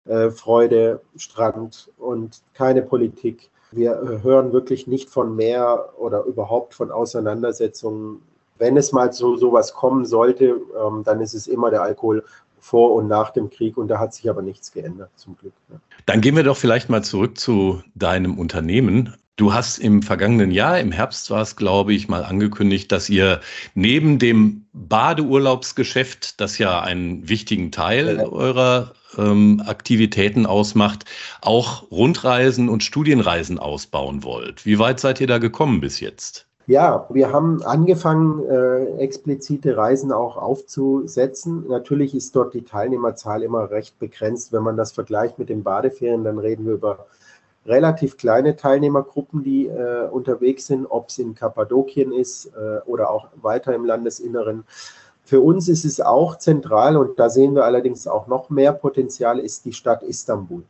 äh, 0.07 0.31
Freude, 0.31 1.00
Strand 1.17 1.93
und 1.97 2.43
keine 2.55 2.83
Politik. 2.83 3.50
Wir 3.71 4.21
hören 4.23 4.53
wirklich 4.53 4.88
nicht 4.88 5.11
von 5.11 5.37
mehr 5.37 5.91
oder 5.97 6.25
überhaupt 6.25 6.75
von 6.75 6.91
Auseinandersetzungen 6.91 8.21
wenn 8.64 8.78
es 8.78 8.92
mal 8.92 9.12
zu 9.12 9.37
sowas 9.37 9.75
kommen 9.75 10.06
sollte, 10.06 10.56
ähm, 10.83 11.02
dann 11.04 11.21
ist 11.21 11.35
es 11.35 11.47
immer 11.47 11.71
der 11.71 11.83
Alkohol 11.83 12.25
vor 12.59 12.94
und 12.94 13.09
nach 13.09 13.28
dem 13.28 13.50
Krieg 13.50 13.76
und 13.76 13.88
da 13.88 13.99
hat 13.99 14.14
sich 14.14 14.30
aber 14.30 14.40
nichts 14.40 14.73
geändert, 14.73 15.11
zum 15.16 15.37
Glück. 15.37 15.52
Ja. 15.71 15.76
Dann 16.06 16.23
gehen 16.23 16.35
wir 16.35 16.44
doch 16.44 16.56
vielleicht 16.56 16.88
mal 16.88 17.04
zurück 17.04 17.37
zu 17.37 17.83
deinem 17.94 18.38
Unternehmen. 18.38 19.14
Du 19.37 19.52
hast 19.52 19.78
im 19.78 20.00
vergangenen 20.00 20.50
Jahr, 20.50 20.80
im 20.80 20.92
Herbst 20.92 21.30
war 21.30 21.42
es, 21.42 21.56
glaube 21.56 21.92
ich, 21.92 22.09
mal 22.09 22.25
angekündigt, 22.25 22.90
dass 22.90 23.11
ihr 23.11 23.40
neben 23.75 24.18
dem 24.18 24.64
Badeurlaubsgeschäft, 24.73 26.40
das 26.40 26.56
ja 26.56 26.80
einen 26.80 27.28
wichtigen 27.28 27.71
Teil 27.71 28.16
ja. 28.16 28.25
eurer 28.25 28.94
ähm, 29.18 29.62
Aktivitäten 29.66 30.47
ausmacht, 30.47 31.04
auch 31.42 31.90
Rundreisen 31.90 32.71
und 32.71 32.83
Studienreisen 32.83 33.59
ausbauen 33.59 34.23
wollt. 34.23 34.64
Wie 34.64 34.78
weit 34.78 35.00
seid 35.00 35.21
ihr 35.21 35.26
da 35.26 35.37
gekommen 35.37 35.83
bis 35.83 36.00
jetzt? 36.00 36.47
Ja, 36.66 37.06
wir 37.11 37.30
haben 37.30 37.62
angefangen, 37.62 38.42
äh, 38.49 38.97
explizite 38.97 39.76
Reisen 39.76 40.12
auch 40.12 40.38
aufzusetzen. 40.38 41.68
Natürlich 41.68 42.14
ist 42.14 42.35
dort 42.35 42.54
die 42.54 42.64
Teilnehmerzahl 42.64 43.42
immer 43.42 43.71
recht 43.71 43.99
begrenzt. 43.99 44.50
Wenn 44.52 44.62
man 44.62 44.78
das 44.78 44.92
vergleicht 44.92 45.38
mit 45.38 45.50
den 45.50 45.62
Badeferien, 45.62 46.25
dann 46.25 46.38
reden 46.38 46.64
wir 46.64 46.75
über 46.75 47.06
relativ 47.66 48.16
kleine 48.16 48.56
Teilnehmergruppen, 48.56 49.44
die 49.44 49.66
äh, 49.66 50.09
unterwegs 50.09 50.66
sind, 50.66 50.87
ob 50.87 51.11
es 51.11 51.18
in 51.18 51.35
Kappadokien 51.35 52.12
ist 52.12 52.47
äh, 52.47 52.80
oder 52.87 53.11
auch 53.11 53.28
weiter 53.42 53.75
im 53.75 53.85
Landesinneren. 53.85 54.64
Für 55.25 55.40
uns 55.40 55.68
ist 55.68 55.85
es 55.85 56.00
auch 56.00 56.37
zentral 56.38 56.97
und 56.97 57.18
da 57.18 57.28
sehen 57.28 57.54
wir 57.54 57.64
allerdings 57.64 58.06
auch 58.06 58.26
noch 58.26 58.49
mehr 58.49 58.73
Potenzial, 58.73 59.38
ist 59.38 59.66
die 59.66 59.73
Stadt 59.73 60.02
Istanbul. 60.02 60.62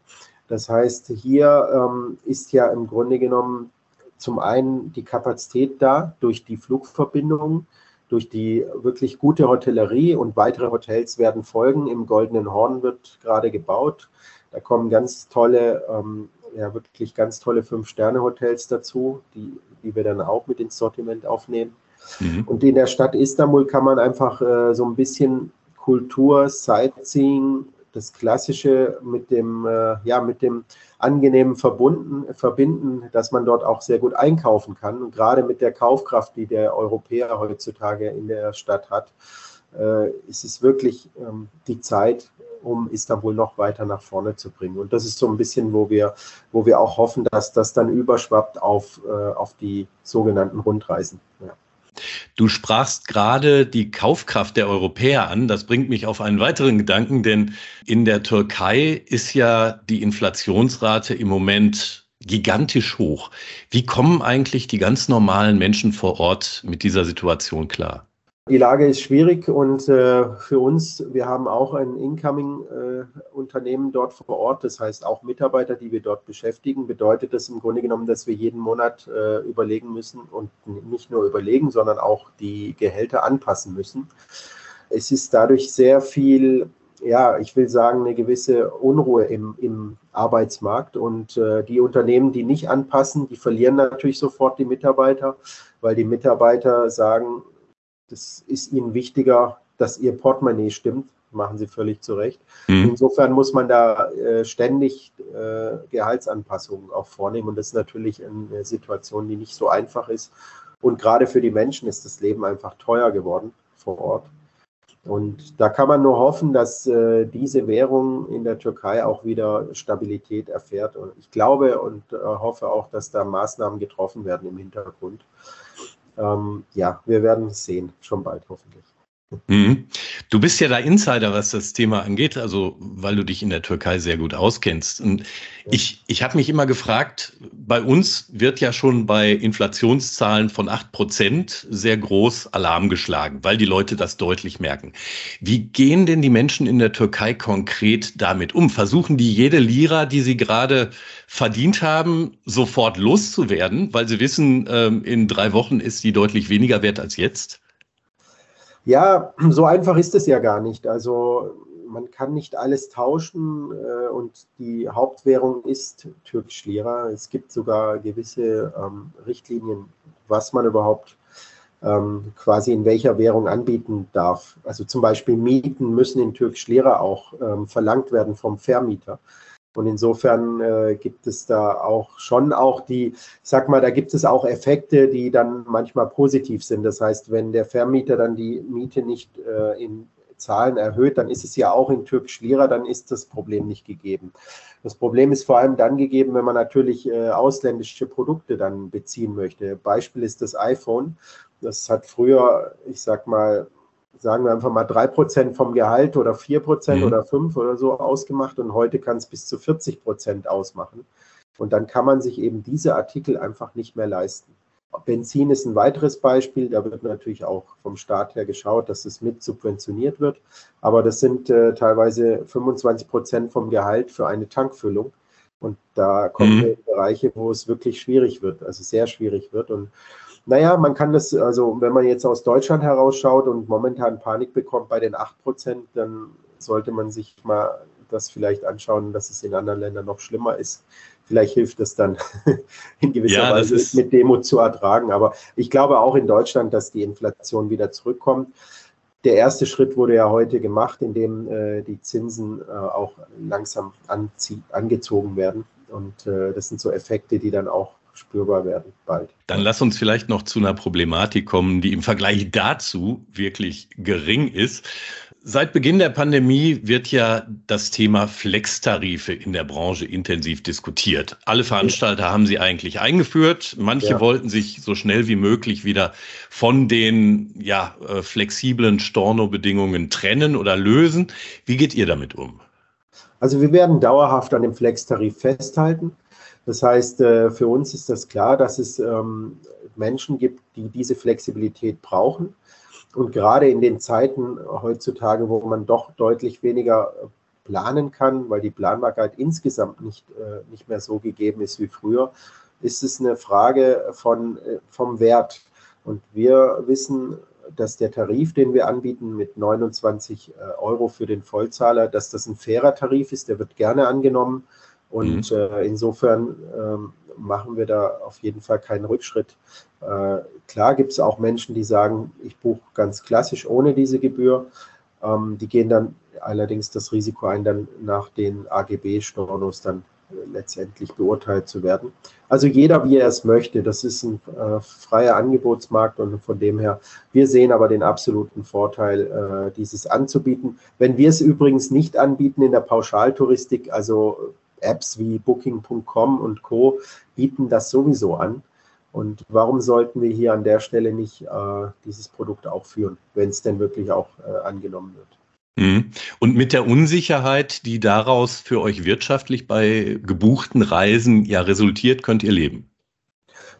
Das 0.48 0.68
heißt, 0.68 1.08
hier 1.08 1.68
ähm, 1.72 2.18
ist 2.24 2.52
ja 2.52 2.66
im 2.66 2.86
Grunde 2.86 3.18
genommen 3.18 3.70
zum 4.16 4.38
einen 4.38 4.92
die 4.92 5.04
Kapazität 5.04 5.80
da 5.80 6.14
durch 6.20 6.44
die 6.44 6.56
Flugverbindungen, 6.56 7.66
durch 8.08 8.28
die 8.28 8.64
wirklich 8.74 9.18
gute 9.18 9.48
Hotellerie 9.48 10.14
und 10.14 10.36
weitere 10.36 10.70
Hotels 10.70 11.18
werden 11.18 11.42
folgen. 11.42 11.88
Im 11.88 12.06
Goldenen 12.06 12.52
Horn 12.52 12.82
wird 12.82 13.18
gerade 13.22 13.50
gebaut. 13.50 14.08
Da 14.52 14.60
kommen 14.60 14.90
ganz 14.90 15.28
tolle, 15.28 15.84
ähm, 15.88 16.28
ja 16.56 16.72
wirklich 16.74 17.14
ganz 17.14 17.40
tolle 17.40 17.62
Fünf-Sterne-Hotels 17.62 18.68
dazu, 18.68 19.20
die, 19.34 19.58
die 19.82 19.94
wir 19.94 20.04
dann 20.04 20.20
auch 20.20 20.46
mit 20.46 20.60
ins 20.60 20.78
Sortiment 20.78 21.26
aufnehmen. 21.26 21.74
Mhm. 22.20 22.44
Und 22.46 22.62
in 22.62 22.74
der 22.74 22.86
Stadt 22.86 23.14
Istanbul 23.14 23.66
kann 23.66 23.84
man 23.84 23.98
einfach 23.98 24.40
äh, 24.40 24.74
so 24.74 24.84
ein 24.84 24.94
bisschen 24.94 25.50
Kultur, 25.76 26.48
Sightseeing, 26.48 27.66
das 27.94 28.12
Klassische 28.12 28.98
mit 29.02 29.30
dem, 29.30 29.66
äh, 29.66 29.96
ja, 30.04 30.20
mit 30.20 30.42
dem 30.42 30.64
angenehmen 30.98 31.56
Verbunden, 31.56 32.32
verbinden, 32.34 33.08
dass 33.12 33.30
man 33.30 33.44
dort 33.44 33.64
auch 33.64 33.80
sehr 33.80 33.98
gut 33.98 34.14
einkaufen 34.14 34.74
kann. 34.74 35.02
Und 35.02 35.14
gerade 35.14 35.42
mit 35.42 35.60
der 35.60 35.72
Kaufkraft, 35.72 36.34
die 36.36 36.46
der 36.46 36.76
Europäer 36.76 37.38
heutzutage 37.38 38.08
in 38.08 38.26
der 38.28 38.52
Stadt 38.52 38.90
hat, 38.90 39.12
äh, 39.78 40.10
ist 40.28 40.44
es 40.44 40.60
wirklich 40.62 41.08
ähm, 41.18 41.48
die 41.66 41.80
Zeit, 41.80 42.30
um 42.62 42.90
Istanbul 42.90 43.34
noch 43.34 43.58
weiter 43.58 43.84
nach 43.84 44.02
vorne 44.02 44.34
zu 44.36 44.50
bringen. 44.50 44.78
Und 44.78 44.92
das 44.92 45.04
ist 45.04 45.18
so 45.18 45.28
ein 45.28 45.36
bisschen, 45.36 45.72
wo 45.72 45.90
wir, 45.90 46.14
wo 46.50 46.66
wir 46.66 46.80
auch 46.80 46.96
hoffen, 46.96 47.24
dass 47.30 47.52
das 47.52 47.72
dann 47.72 47.90
überschwappt 47.90 48.60
auf, 48.60 49.00
äh, 49.06 49.10
auf 49.10 49.54
die 49.54 49.86
sogenannten 50.02 50.60
Rundreisen. 50.60 51.20
Ja. 51.40 51.52
Du 52.36 52.48
sprachst 52.48 53.06
gerade 53.06 53.64
die 53.64 53.92
Kaufkraft 53.92 54.56
der 54.56 54.68
Europäer 54.68 55.28
an. 55.28 55.46
Das 55.46 55.64
bringt 55.64 55.88
mich 55.88 56.06
auf 56.06 56.20
einen 56.20 56.40
weiteren 56.40 56.78
Gedanken, 56.78 57.22
denn 57.22 57.54
in 57.86 58.04
der 58.04 58.24
Türkei 58.24 59.02
ist 59.06 59.34
ja 59.34 59.72
die 59.88 60.02
Inflationsrate 60.02 61.14
im 61.14 61.28
Moment 61.28 62.08
gigantisch 62.20 62.98
hoch. 62.98 63.30
Wie 63.70 63.86
kommen 63.86 64.20
eigentlich 64.20 64.66
die 64.66 64.78
ganz 64.78 65.08
normalen 65.08 65.58
Menschen 65.58 65.92
vor 65.92 66.18
Ort 66.18 66.62
mit 66.64 66.82
dieser 66.82 67.04
Situation 67.04 67.68
klar? 67.68 68.08
Die 68.46 68.58
Lage 68.58 68.86
ist 68.86 69.00
schwierig 69.00 69.48
und 69.48 69.88
äh, 69.88 70.34
für 70.36 70.58
uns, 70.58 71.02
wir 71.14 71.24
haben 71.24 71.48
auch 71.48 71.72
ein 71.72 71.96
Incoming-Unternehmen 71.96 73.88
äh, 73.88 73.92
dort 73.92 74.12
vor 74.12 74.38
Ort, 74.38 74.64
das 74.64 74.78
heißt 74.78 75.06
auch 75.06 75.22
Mitarbeiter, 75.22 75.76
die 75.76 75.90
wir 75.90 76.02
dort 76.02 76.26
beschäftigen, 76.26 76.86
bedeutet 76.86 77.32
das 77.32 77.48
im 77.48 77.58
Grunde 77.58 77.80
genommen, 77.80 78.06
dass 78.06 78.26
wir 78.26 78.34
jeden 78.34 78.60
Monat 78.60 79.08
äh, 79.08 79.38
überlegen 79.38 79.94
müssen 79.94 80.20
und 80.30 80.50
nicht 80.90 81.10
nur 81.10 81.24
überlegen, 81.24 81.70
sondern 81.70 81.98
auch 81.98 82.30
die 82.38 82.76
Gehälter 82.78 83.24
anpassen 83.24 83.72
müssen. 83.72 84.08
Es 84.90 85.10
ist 85.10 85.32
dadurch 85.32 85.72
sehr 85.72 86.02
viel, 86.02 86.68
ja, 87.02 87.38
ich 87.38 87.56
will 87.56 87.70
sagen, 87.70 88.02
eine 88.02 88.14
gewisse 88.14 88.68
Unruhe 88.72 89.24
im, 89.24 89.54
im 89.56 89.96
Arbeitsmarkt 90.12 90.98
und 90.98 91.38
äh, 91.38 91.64
die 91.64 91.80
Unternehmen, 91.80 92.30
die 92.30 92.44
nicht 92.44 92.68
anpassen, 92.68 93.26
die 93.26 93.36
verlieren 93.36 93.76
natürlich 93.76 94.18
sofort 94.18 94.58
die 94.58 94.66
Mitarbeiter, 94.66 95.38
weil 95.80 95.94
die 95.94 96.04
Mitarbeiter 96.04 96.90
sagen, 96.90 97.42
das 98.08 98.44
ist 98.46 98.72
ihnen 98.72 98.94
wichtiger, 98.94 99.58
dass 99.78 99.98
ihr 99.98 100.16
Portemonnaie 100.16 100.70
stimmt. 100.70 101.10
Machen 101.30 101.58
sie 101.58 101.66
völlig 101.66 102.00
zu 102.00 102.14
Recht. 102.14 102.40
Mhm. 102.68 102.90
Insofern 102.90 103.32
muss 103.32 103.52
man 103.52 103.66
da 103.66 104.08
äh, 104.12 104.44
ständig 104.44 105.12
äh, 105.34 105.78
Gehaltsanpassungen 105.90 106.92
auch 106.92 107.08
vornehmen. 107.08 107.48
Und 107.48 107.56
das 107.56 107.68
ist 107.68 107.74
natürlich 107.74 108.22
eine 108.24 108.64
Situation, 108.64 109.28
die 109.28 109.34
nicht 109.34 109.54
so 109.54 109.68
einfach 109.68 110.08
ist. 110.08 110.32
Und 110.80 111.00
gerade 111.00 111.26
für 111.26 111.40
die 111.40 111.50
Menschen 111.50 111.88
ist 111.88 112.04
das 112.04 112.20
Leben 112.20 112.44
einfach 112.44 112.74
teuer 112.74 113.10
geworden 113.10 113.52
vor 113.74 113.98
Ort. 113.98 114.26
Und 115.04 115.60
da 115.60 115.68
kann 115.68 115.88
man 115.88 116.02
nur 116.02 116.18
hoffen, 116.18 116.52
dass 116.52 116.86
äh, 116.86 117.26
diese 117.26 117.66
Währung 117.66 118.28
in 118.28 118.44
der 118.44 118.58
Türkei 118.58 119.04
auch 119.04 119.24
wieder 119.24 119.66
Stabilität 119.72 120.48
erfährt. 120.48 120.96
Und 120.96 121.12
ich 121.18 121.30
glaube 121.30 121.80
und 121.80 122.04
äh, 122.12 122.16
hoffe 122.16 122.68
auch, 122.68 122.88
dass 122.90 123.10
da 123.10 123.24
Maßnahmen 123.24 123.80
getroffen 123.80 124.24
werden 124.24 124.48
im 124.48 124.56
Hintergrund 124.56 125.24
ähm, 126.16 126.64
ja, 126.74 127.00
wir 127.06 127.22
werden 127.22 127.50
sehen, 127.50 127.92
schon 128.00 128.22
bald 128.22 128.48
hoffentlich. 128.48 128.84
Mhm. 129.46 129.84
Du 130.30 130.40
bist 130.40 130.60
ja 130.60 130.68
da 130.68 130.78
Insider, 130.78 131.32
was 131.32 131.50
das 131.50 131.72
Thema 131.72 132.02
angeht, 132.02 132.36
also 132.36 132.76
weil 132.78 133.16
du 133.16 133.24
dich 133.24 133.42
in 133.42 133.50
der 133.50 133.62
Türkei 133.62 133.98
sehr 133.98 134.16
gut 134.16 134.34
auskennst. 134.34 135.00
Und 135.00 135.24
ich, 135.70 136.02
ich 136.06 136.22
habe 136.22 136.36
mich 136.36 136.48
immer 136.48 136.66
gefragt, 136.66 137.32
bei 137.52 137.80
uns 137.80 138.28
wird 138.32 138.60
ja 138.60 138.72
schon 138.72 139.06
bei 139.06 139.30
Inflationszahlen 139.30 140.50
von 140.50 140.68
acht 140.68 140.92
Prozent 140.92 141.66
sehr 141.70 141.96
groß 141.96 142.52
Alarm 142.52 142.88
geschlagen, 142.88 143.40
weil 143.42 143.56
die 143.56 143.64
Leute 143.64 143.96
das 143.96 144.16
deutlich 144.16 144.60
merken. 144.60 144.92
Wie 145.40 145.60
gehen 145.60 146.06
denn 146.06 146.20
die 146.20 146.30
Menschen 146.30 146.66
in 146.66 146.78
der 146.78 146.92
Türkei 146.92 147.34
konkret 147.34 148.20
damit 148.20 148.54
um? 148.54 148.68
Versuchen 148.68 149.16
die 149.16 149.32
jede 149.32 149.58
Lira, 149.58 150.06
die 150.06 150.20
sie 150.20 150.36
gerade 150.36 150.90
verdient 151.26 151.82
haben, 151.82 152.36
sofort 152.44 152.96
loszuwerden, 152.96 153.92
weil 153.92 154.06
sie 154.06 154.20
wissen, 154.20 154.66
ähm, 154.68 155.02
in 155.04 155.28
drei 155.28 155.52
Wochen 155.52 155.80
ist 155.80 156.04
die 156.04 156.12
deutlich 156.12 156.48
weniger 156.48 156.82
wert 156.82 157.00
als 157.00 157.16
jetzt? 157.16 157.60
Ja, 158.84 159.32
so 159.50 159.64
einfach 159.64 159.96
ist 159.96 160.14
es 160.14 160.26
ja 160.26 160.38
gar 160.38 160.60
nicht. 160.60 160.86
Also 160.86 161.54
man 161.88 162.10
kann 162.10 162.34
nicht 162.34 162.56
alles 162.56 162.88
tauschen 162.90 163.72
äh, 163.72 164.08
und 164.08 164.46
die 164.58 164.88
Hauptwährung 164.88 165.64
ist 165.64 166.08
türkisch 166.24 166.64
Lira. 166.66 167.08
Es 167.10 167.30
gibt 167.30 167.52
sogar 167.52 167.98
gewisse 167.98 168.72
ähm, 168.76 169.12
Richtlinien, 169.26 169.86
was 170.28 170.52
man 170.52 170.66
überhaupt 170.66 171.16
ähm, 171.82 172.32
quasi 172.36 172.72
in 172.72 172.84
welcher 172.84 173.16
Währung 173.18 173.46
anbieten 173.46 174.08
darf. 174.12 174.56
Also 174.64 174.84
zum 174.84 175.00
Beispiel 175.00 175.36
Mieten 175.36 175.94
müssen 175.94 176.20
in 176.20 176.34
türkisch 176.34 176.66
Lira 176.66 176.98
auch 176.98 177.34
ähm, 177.40 177.68
verlangt 177.68 178.10
werden 178.10 178.34
vom 178.34 178.58
Vermieter. 178.58 179.18
Und 179.74 179.86
insofern 179.86 180.60
äh, 180.60 180.96
gibt 180.96 181.26
es 181.26 181.46
da 181.46 181.74
auch 181.74 182.18
schon 182.18 182.52
auch 182.52 182.82
die, 182.82 183.14
sag 183.42 183.68
mal, 183.68 183.80
da 183.80 183.90
gibt 183.90 184.14
es 184.14 184.24
auch 184.24 184.44
Effekte, 184.44 185.08
die 185.08 185.30
dann 185.30 185.64
manchmal 185.66 186.08
positiv 186.08 186.64
sind. 186.64 186.84
Das 186.84 187.00
heißt, 187.00 187.30
wenn 187.30 187.52
der 187.52 187.64
Vermieter 187.64 188.16
dann 188.16 188.36
die 188.36 188.60
Miete 188.60 189.02
nicht 189.02 189.38
äh, 189.38 189.82
in 189.82 190.08
Zahlen 190.36 190.76
erhöht, 190.76 191.18
dann 191.18 191.30
ist 191.30 191.44
es 191.44 191.56
ja 191.56 191.72
auch 191.72 191.90
in 191.90 192.04
türkisch 192.04 192.40
Lira, 192.40 192.66
dann 192.66 192.86
ist 192.86 193.10
das 193.10 193.24
Problem 193.26 193.66
nicht 193.66 193.86
gegeben. 193.86 194.32
Das 194.82 194.94
Problem 194.94 195.32
ist 195.32 195.44
vor 195.44 195.58
allem 195.58 195.76
dann 195.76 195.96
gegeben, 195.96 196.34
wenn 196.34 196.44
man 196.44 196.54
natürlich 196.54 197.08
äh, 197.08 197.30
ausländische 197.30 198.06
Produkte 198.06 198.56
dann 198.56 198.90
beziehen 198.90 199.34
möchte. 199.34 199.76
Beispiel 199.76 200.22
ist 200.22 200.42
das 200.42 200.54
iPhone. 200.54 201.16
Das 201.60 201.88
hat 201.88 202.06
früher, 202.06 202.74
ich 202.86 203.00
sag 203.00 203.26
mal, 203.26 203.68
sagen 204.18 204.44
wir 204.44 204.52
einfach 204.52 204.70
mal 204.70 204.84
drei 204.84 205.06
Prozent 205.06 205.56
vom 205.56 205.74
Gehalt 205.74 206.16
oder 206.16 206.34
vier 206.34 206.60
Prozent 206.60 207.00
mhm. 207.00 207.06
oder 207.06 207.24
fünf 207.24 207.56
oder 207.56 207.76
so 207.76 207.98
ausgemacht 207.98 208.58
und 208.58 208.74
heute 208.74 208.98
kann 208.98 209.16
es 209.16 209.26
bis 209.26 209.46
zu 209.46 209.58
40 209.58 210.02
Prozent 210.02 210.48
ausmachen. 210.48 211.06
Und 211.58 211.72
dann 211.72 211.86
kann 211.86 212.04
man 212.04 212.20
sich 212.20 212.40
eben 212.40 212.62
diese 212.62 212.96
Artikel 212.96 213.36
einfach 213.36 213.74
nicht 213.74 213.96
mehr 213.96 214.08
leisten. 214.08 214.52
Benzin 215.04 215.50
ist 215.50 215.66
ein 215.66 215.74
weiteres 215.74 216.18
Beispiel. 216.18 216.68
Da 216.68 216.84
wird 216.84 217.02
natürlich 217.02 217.44
auch 217.44 217.64
vom 217.82 217.96
Staat 217.96 218.34
her 218.34 218.44
geschaut, 218.44 218.88
dass 218.88 219.04
es 219.04 219.20
mit 219.20 219.42
subventioniert 219.42 220.20
wird. 220.20 220.40
Aber 220.80 221.02
das 221.02 221.20
sind 221.20 221.50
äh, 221.50 221.74
teilweise 221.74 222.44
25 222.46 223.08
Prozent 223.08 223.52
vom 223.52 223.70
Gehalt 223.70 224.10
für 224.10 224.26
eine 224.26 224.48
Tankfüllung. 224.48 225.12
Und 225.60 225.78
da 225.94 226.28
kommen 226.28 226.58
mhm. 226.58 226.62
wir 226.62 226.70
in 226.74 226.84
Bereiche, 226.84 227.32
wo 227.34 227.50
es 227.50 227.66
wirklich 227.68 228.00
schwierig 228.00 228.42
wird, 228.42 228.62
also 228.62 228.82
sehr 228.82 229.06
schwierig 229.06 229.52
wird. 229.52 229.70
Und 229.70 229.90
naja, 230.46 230.76
man 230.76 230.94
kann 230.94 231.12
das, 231.12 231.34
also 231.34 231.80
wenn 231.80 231.92
man 231.92 232.06
jetzt 232.06 232.24
aus 232.26 232.42
Deutschland 232.42 232.82
herausschaut 232.82 233.46
und 233.46 233.68
momentan 233.68 234.20
Panik 234.20 234.52
bekommt 234.52 234.88
bei 234.88 235.00
den 235.00 235.14
8 235.14 235.42
Prozent, 235.42 235.86
dann 235.94 236.32
sollte 236.58 236.92
man 236.92 237.10
sich 237.10 237.36
mal 237.44 237.78
das 238.10 238.30
vielleicht 238.30 238.64
anschauen, 238.64 239.12
dass 239.12 239.30
es 239.30 239.42
in 239.42 239.54
anderen 239.54 239.80
Ländern 239.80 240.04
noch 240.04 240.20
schlimmer 240.20 240.56
ist. 240.56 240.84
Vielleicht 241.24 241.54
hilft 241.54 241.80
es 241.80 241.94
dann 241.94 242.18
in 243.00 243.12
gewisser 243.12 243.42
ja, 243.42 243.52
Weise 243.52 243.96
mit 243.96 244.12
Demo 244.12 244.40
zu 244.40 244.58
ertragen. 244.58 245.10
Aber 245.10 245.34
ich 245.56 245.70
glaube 245.70 245.98
auch 245.98 246.14
in 246.14 246.26
Deutschland, 246.26 246.74
dass 246.74 246.92
die 246.92 247.02
Inflation 247.02 247.70
wieder 247.70 247.92
zurückkommt. 247.92 248.54
Der 249.24 249.36
erste 249.36 249.64
Schritt 249.64 249.96
wurde 249.96 250.14
ja 250.14 250.28
heute 250.28 250.60
gemacht, 250.60 251.00
indem 251.00 251.50
äh, 251.50 251.80
die 251.80 252.00
Zinsen 252.02 252.60
äh, 252.60 252.72
auch 252.72 253.12
langsam 253.40 253.94
angezogen 254.70 255.36
werden. 255.36 255.64
Und 255.88 256.26
äh, 256.26 256.52
das 256.52 256.68
sind 256.68 256.80
so 256.80 256.90
Effekte, 256.90 257.38
die 257.38 257.50
dann 257.50 257.68
auch 257.68 257.94
spürbar 258.14 258.64
werden 258.64 258.92
bald. 259.06 259.30
Dann 259.46 259.60
lass 259.60 259.82
uns 259.82 259.98
vielleicht 259.98 260.28
noch 260.28 260.42
zu 260.42 260.58
einer 260.58 260.74
Problematik 260.74 261.46
kommen, 261.46 261.80
die 261.80 261.92
im 261.92 262.02
Vergleich 262.02 262.50
dazu 262.50 263.24
wirklich 263.32 263.88
gering 263.96 264.48
ist. 264.48 264.86
Seit 265.46 265.74
Beginn 265.74 265.98
der 265.98 266.08
Pandemie 266.08 266.80
wird 266.84 267.08
ja 267.08 267.46
das 267.66 267.90
Thema 267.90 268.26
Flextarife 268.26 269.34
in 269.34 269.52
der 269.52 269.64
Branche 269.64 270.06
intensiv 270.06 270.62
diskutiert. 270.62 271.36
Alle 271.44 271.64
Veranstalter 271.64 272.30
haben 272.30 272.46
sie 272.46 272.58
eigentlich 272.58 272.98
eingeführt. 273.00 273.76
Manche 273.78 274.12
ja. 274.12 274.20
wollten 274.20 274.48
sich 274.48 274.80
so 274.80 274.94
schnell 274.94 275.28
wie 275.28 275.36
möglich 275.36 275.84
wieder 275.84 276.14
von 276.48 276.88
den 276.88 277.54
ja, 277.60 277.94
äh, 278.08 278.22
flexiblen 278.22 279.00
Storno-Bedingungen 279.00 280.08
trennen 280.08 280.56
oder 280.56 280.76
lösen. 280.76 281.26
Wie 281.66 281.76
geht 281.76 281.94
ihr 281.94 282.06
damit 282.06 282.34
um? 282.34 282.60
Also 283.40 283.60
wir 283.60 283.70
werden 283.72 284.00
dauerhaft 284.00 284.54
an 284.54 284.62
dem 284.62 284.72
Flextarif 284.72 285.40
festhalten. 285.40 286.12
Das 286.66 286.82
heißt, 286.82 287.20
äh, 287.20 287.50
für 287.50 287.68
uns 287.68 287.94
ist 287.94 288.08
das 288.08 288.28
klar, 288.28 288.56
dass 288.56 288.78
es 288.78 288.98
ähm, 288.98 289.58
Menschen 289.96 290.38
gibt, 290.38 290.62
die 290.76 290.88
diese 290.88 291.14
Flexibilität 291.14 292.00
brauchen. 292.00 292.54
Und 293.14 293.32
gerade 293.32 293.68
in 293.68 293.80
den 293.80 294.00
Zeiten 294.00 294.58
heutzutage, 294.66 295.48
wo 295.48 295.60
man 295.60 295.86
doch 295.86 296.12
deutlich 296.12 296.62
weniger 296.62 297.12
äh, 297.22 297.26
planen 297.64 298.10
kann, 298.10 298.48
weil 298.50 298.60
die 298.60 298.70
Planbarkeit 298.70 299.38
insgesamt 299.38 300.00
nicht, 300.00 300.24
äh, 300.30 300.70
nicht 300.70 300.88
mehr 300.88 301.00
so 301.00 301.18
gegeben 301.18 301.60
ist 301.60 301.80
wie 301.80 301.88
früher, 301.88 302.32
ist 302.80 303.02
es 303.02 303.20
eine 303.20 303.36
Frage 303.36 304.04
von, 304.12 304.58
vom 304.90 305.18
Wert. 305.18 305.62
Und 306.04 306.22
wir 306.34 306.82
wissen, 306.86 307.38
dass 307.74 307.96
der 307.96 308.10
Tarif, 308.10 308.52
den 308.52 308.74
wir 308.74 308.88
anbieten 308.88 309.36
mit 309.36 309.56
29 309.56 310.52
Euro 310.78 311.08
für 311.08 311.24
den 311.24 311.42
Vollzahler, 311.42 312.08
dass 312.08 312.28
das 312.28 312.46
ein 312.46 312.56
fairer 312.56 312.94
Tarif 312.94 313.32
ist, 313.32 313.48
der 313.48 313.58
wird 313.58 313.76
gerne 313.76 314.06
angenommen. 314.06 314.64
Und 315.10 315.50
mhm. 315.50 315.56
äh, 315.56 315.86
insofern 315.86 316.56
ähm, 316.76 317.12
machen 317.36 317.76
wir 317.76 317.86
da 317.86 318.18
auf 318.24 318.38
jeden 318.40 318.60
Fall 318.60 318.78
keinen 318.78 319.04
Rückschritt. 319.04 319.56
Äh, 320.00 320.38
klar 320.66 320.94
gibt 320.94 321.12
es 321.12 321.20
auch 321.20 321.38
Menschen, 321.38 321.74
die 321.74 321.84
sagen, 321.84 322.32
ich 322.42 322.56
buche 322.56 322.80
ganz 322.94 323.22
klassisch 323.22 323.68
ohne 323.68 323.94
diese 323.94 324.18
Gebühr. 324.18 324.66
Ähm, 325.22 325.56
die 325.58 325.68
gehen 325.68 325.88
dann 325.88 326.14
allerdings 326.40 326.90
das 326.90 327.12
Risiko 327.12 327.46
ein, 327.46 327.64
dann 327.64 327.88
nach 328.02 328.28
den 328.28 328.66
AGB-Stornos 328.68 329.80
dann 329.80 330.04
äh, 330.30 330.34
letztendlich 330.52 331.12
beurteilt 331.14 331.68
zu 331.68 331.82
werden. 331.82 332.12
Also 332.48 332.66
jeder, 332.66 333.04
wie 333.04 333.18
er 333.18 333.28
es 333.28 333.44
möchte. 333.44 333.82
Das 333.82 334.04
ist 334.04 334.22
ein 334.22 334.40
äh, 334.56 334.80
freier 334.80 335.36
Angebotsmarkt 335.36 336.20
und 336.20 336.42
von 336.42 336.58
dem 336.58 336.78
her, 336.78 337.00
wir 337.32 337.46
sehen 337.46 337.72
aber 337.72 337.88
den 337.88 338.02
absoluten 338.02 338.64
Vorteil, 338.64 339.22
äh, 339.22 339.70
dieses 339.72 340.06
anzubieten. 340.06 340.78
Wenn 340.98 341.16
wir 341.16 341.28
es 341.28 341.40
übrigens 341.40 341.90
nicht 341.90 342.16
anbieten 342.16 342.62
in 342.62 342.72
der 342.72 342.80
Pauschaltouristik, 342.80 343.92
also 343.92 344.54
Apps 344.80 345.18
wie 345.18 345.38
Booking.com 345.38 346.40
und 346.40 346.62
Co. 346.62 347.00
bieten 347.36 347.68
das 347.68 347.90
sowieso 347.90 348.34
an. 348.34 348.62
Und 349.12 349.44
warum 349.48 349.80
sollten 349.80 350.22
wir 350.22 350.30
hier 350.30 350.52
an 350.52 350.64
der 350.64 350.80
Stelle 350.80 351.12
nicht 351.12 351.42
äh, 351.42 351.46
dieses 352.04 352.28
Produkt 352.28 352.66
auch 352.66 352.84
führen, 352.84 353.16
wenn 353.34 353.48
es 353.48 353.62
denn 353.62 353.78
wirklich 353.78 354.10
auch 354.10 354.28
äh, 354.40 354.66
angenommen 354.66 355.14
wird? 355.16 355.28
Mhm. 355.76 356.10
Und 356.40 356.56
mit 356.56 356.72
der 356.72 356.86
Unsicherheit, 356.86 357.86
die 357.86 358.00
daraus 358.00 358.60
für 358.60 358.80
euch 358.80 359.04
wirtschaftlich 359.04 359.66
bei 359.66 360.18
gebuchten 360.22 360.82
Reisen 360.82 361.44
ja 361.44 361.60
resultiert, 361.60 362.22
könnt 362.22 362.42
ihr 362.42 362.52
leben? 362.52 362.90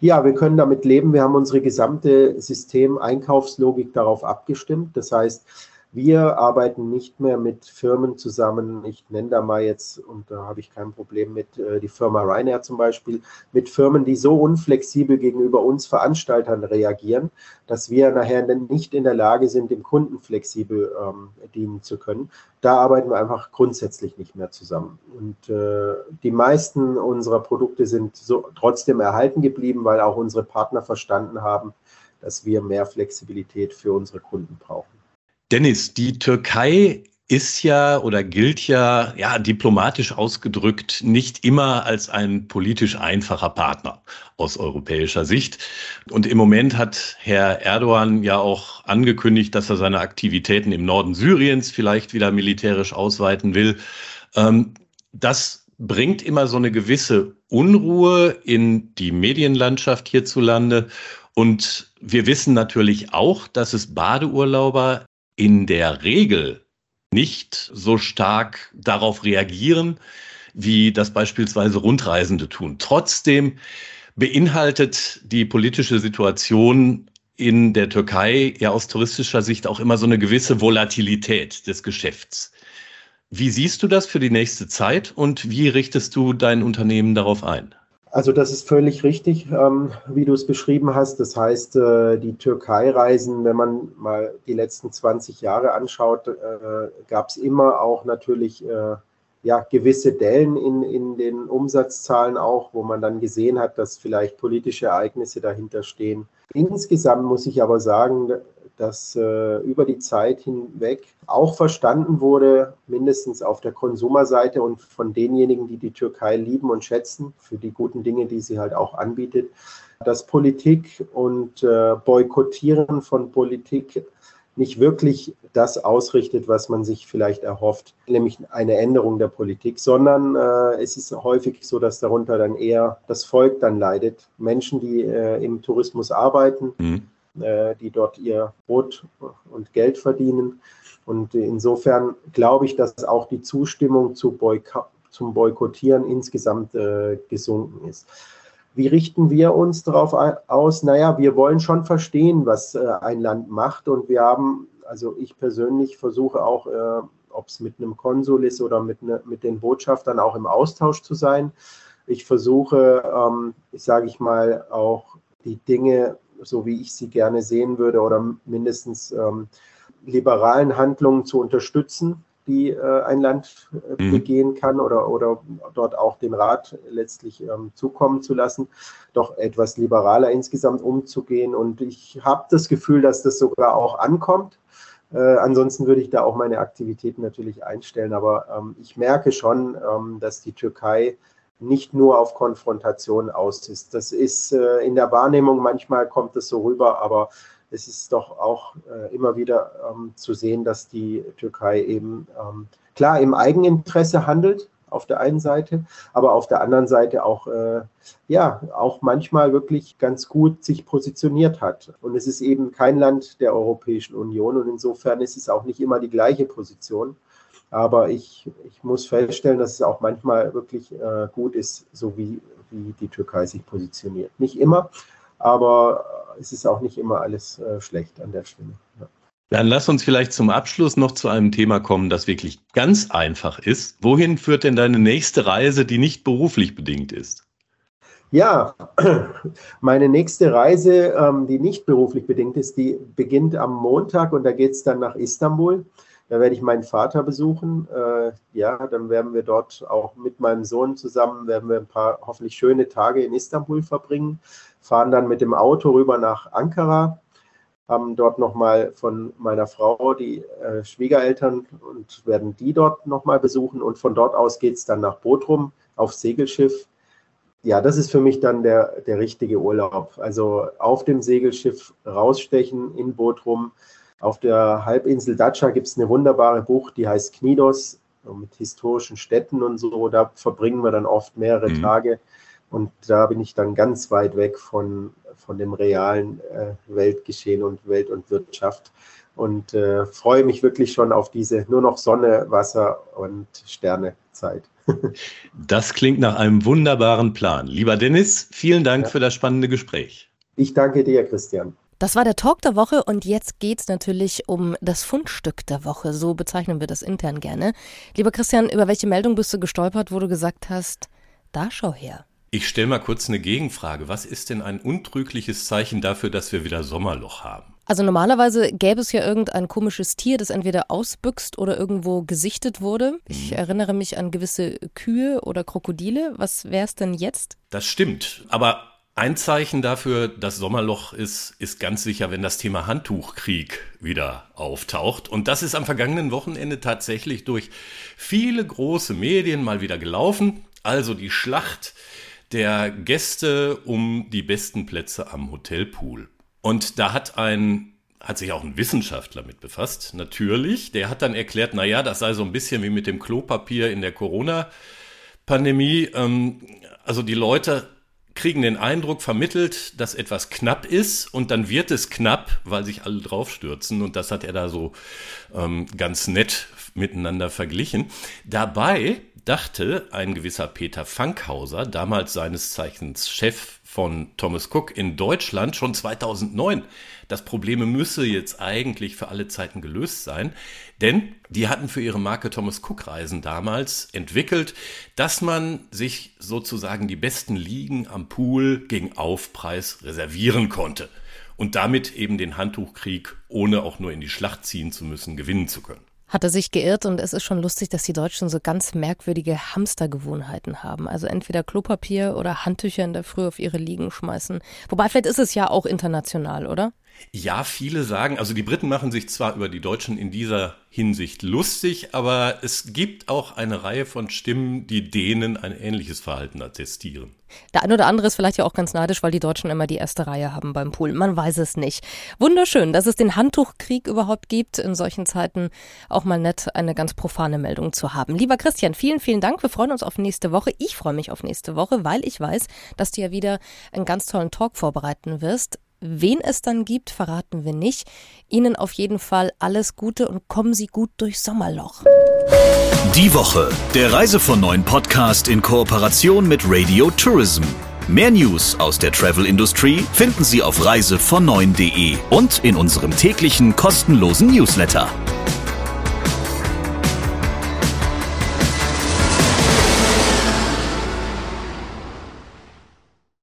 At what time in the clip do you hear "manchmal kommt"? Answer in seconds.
195.59-196.37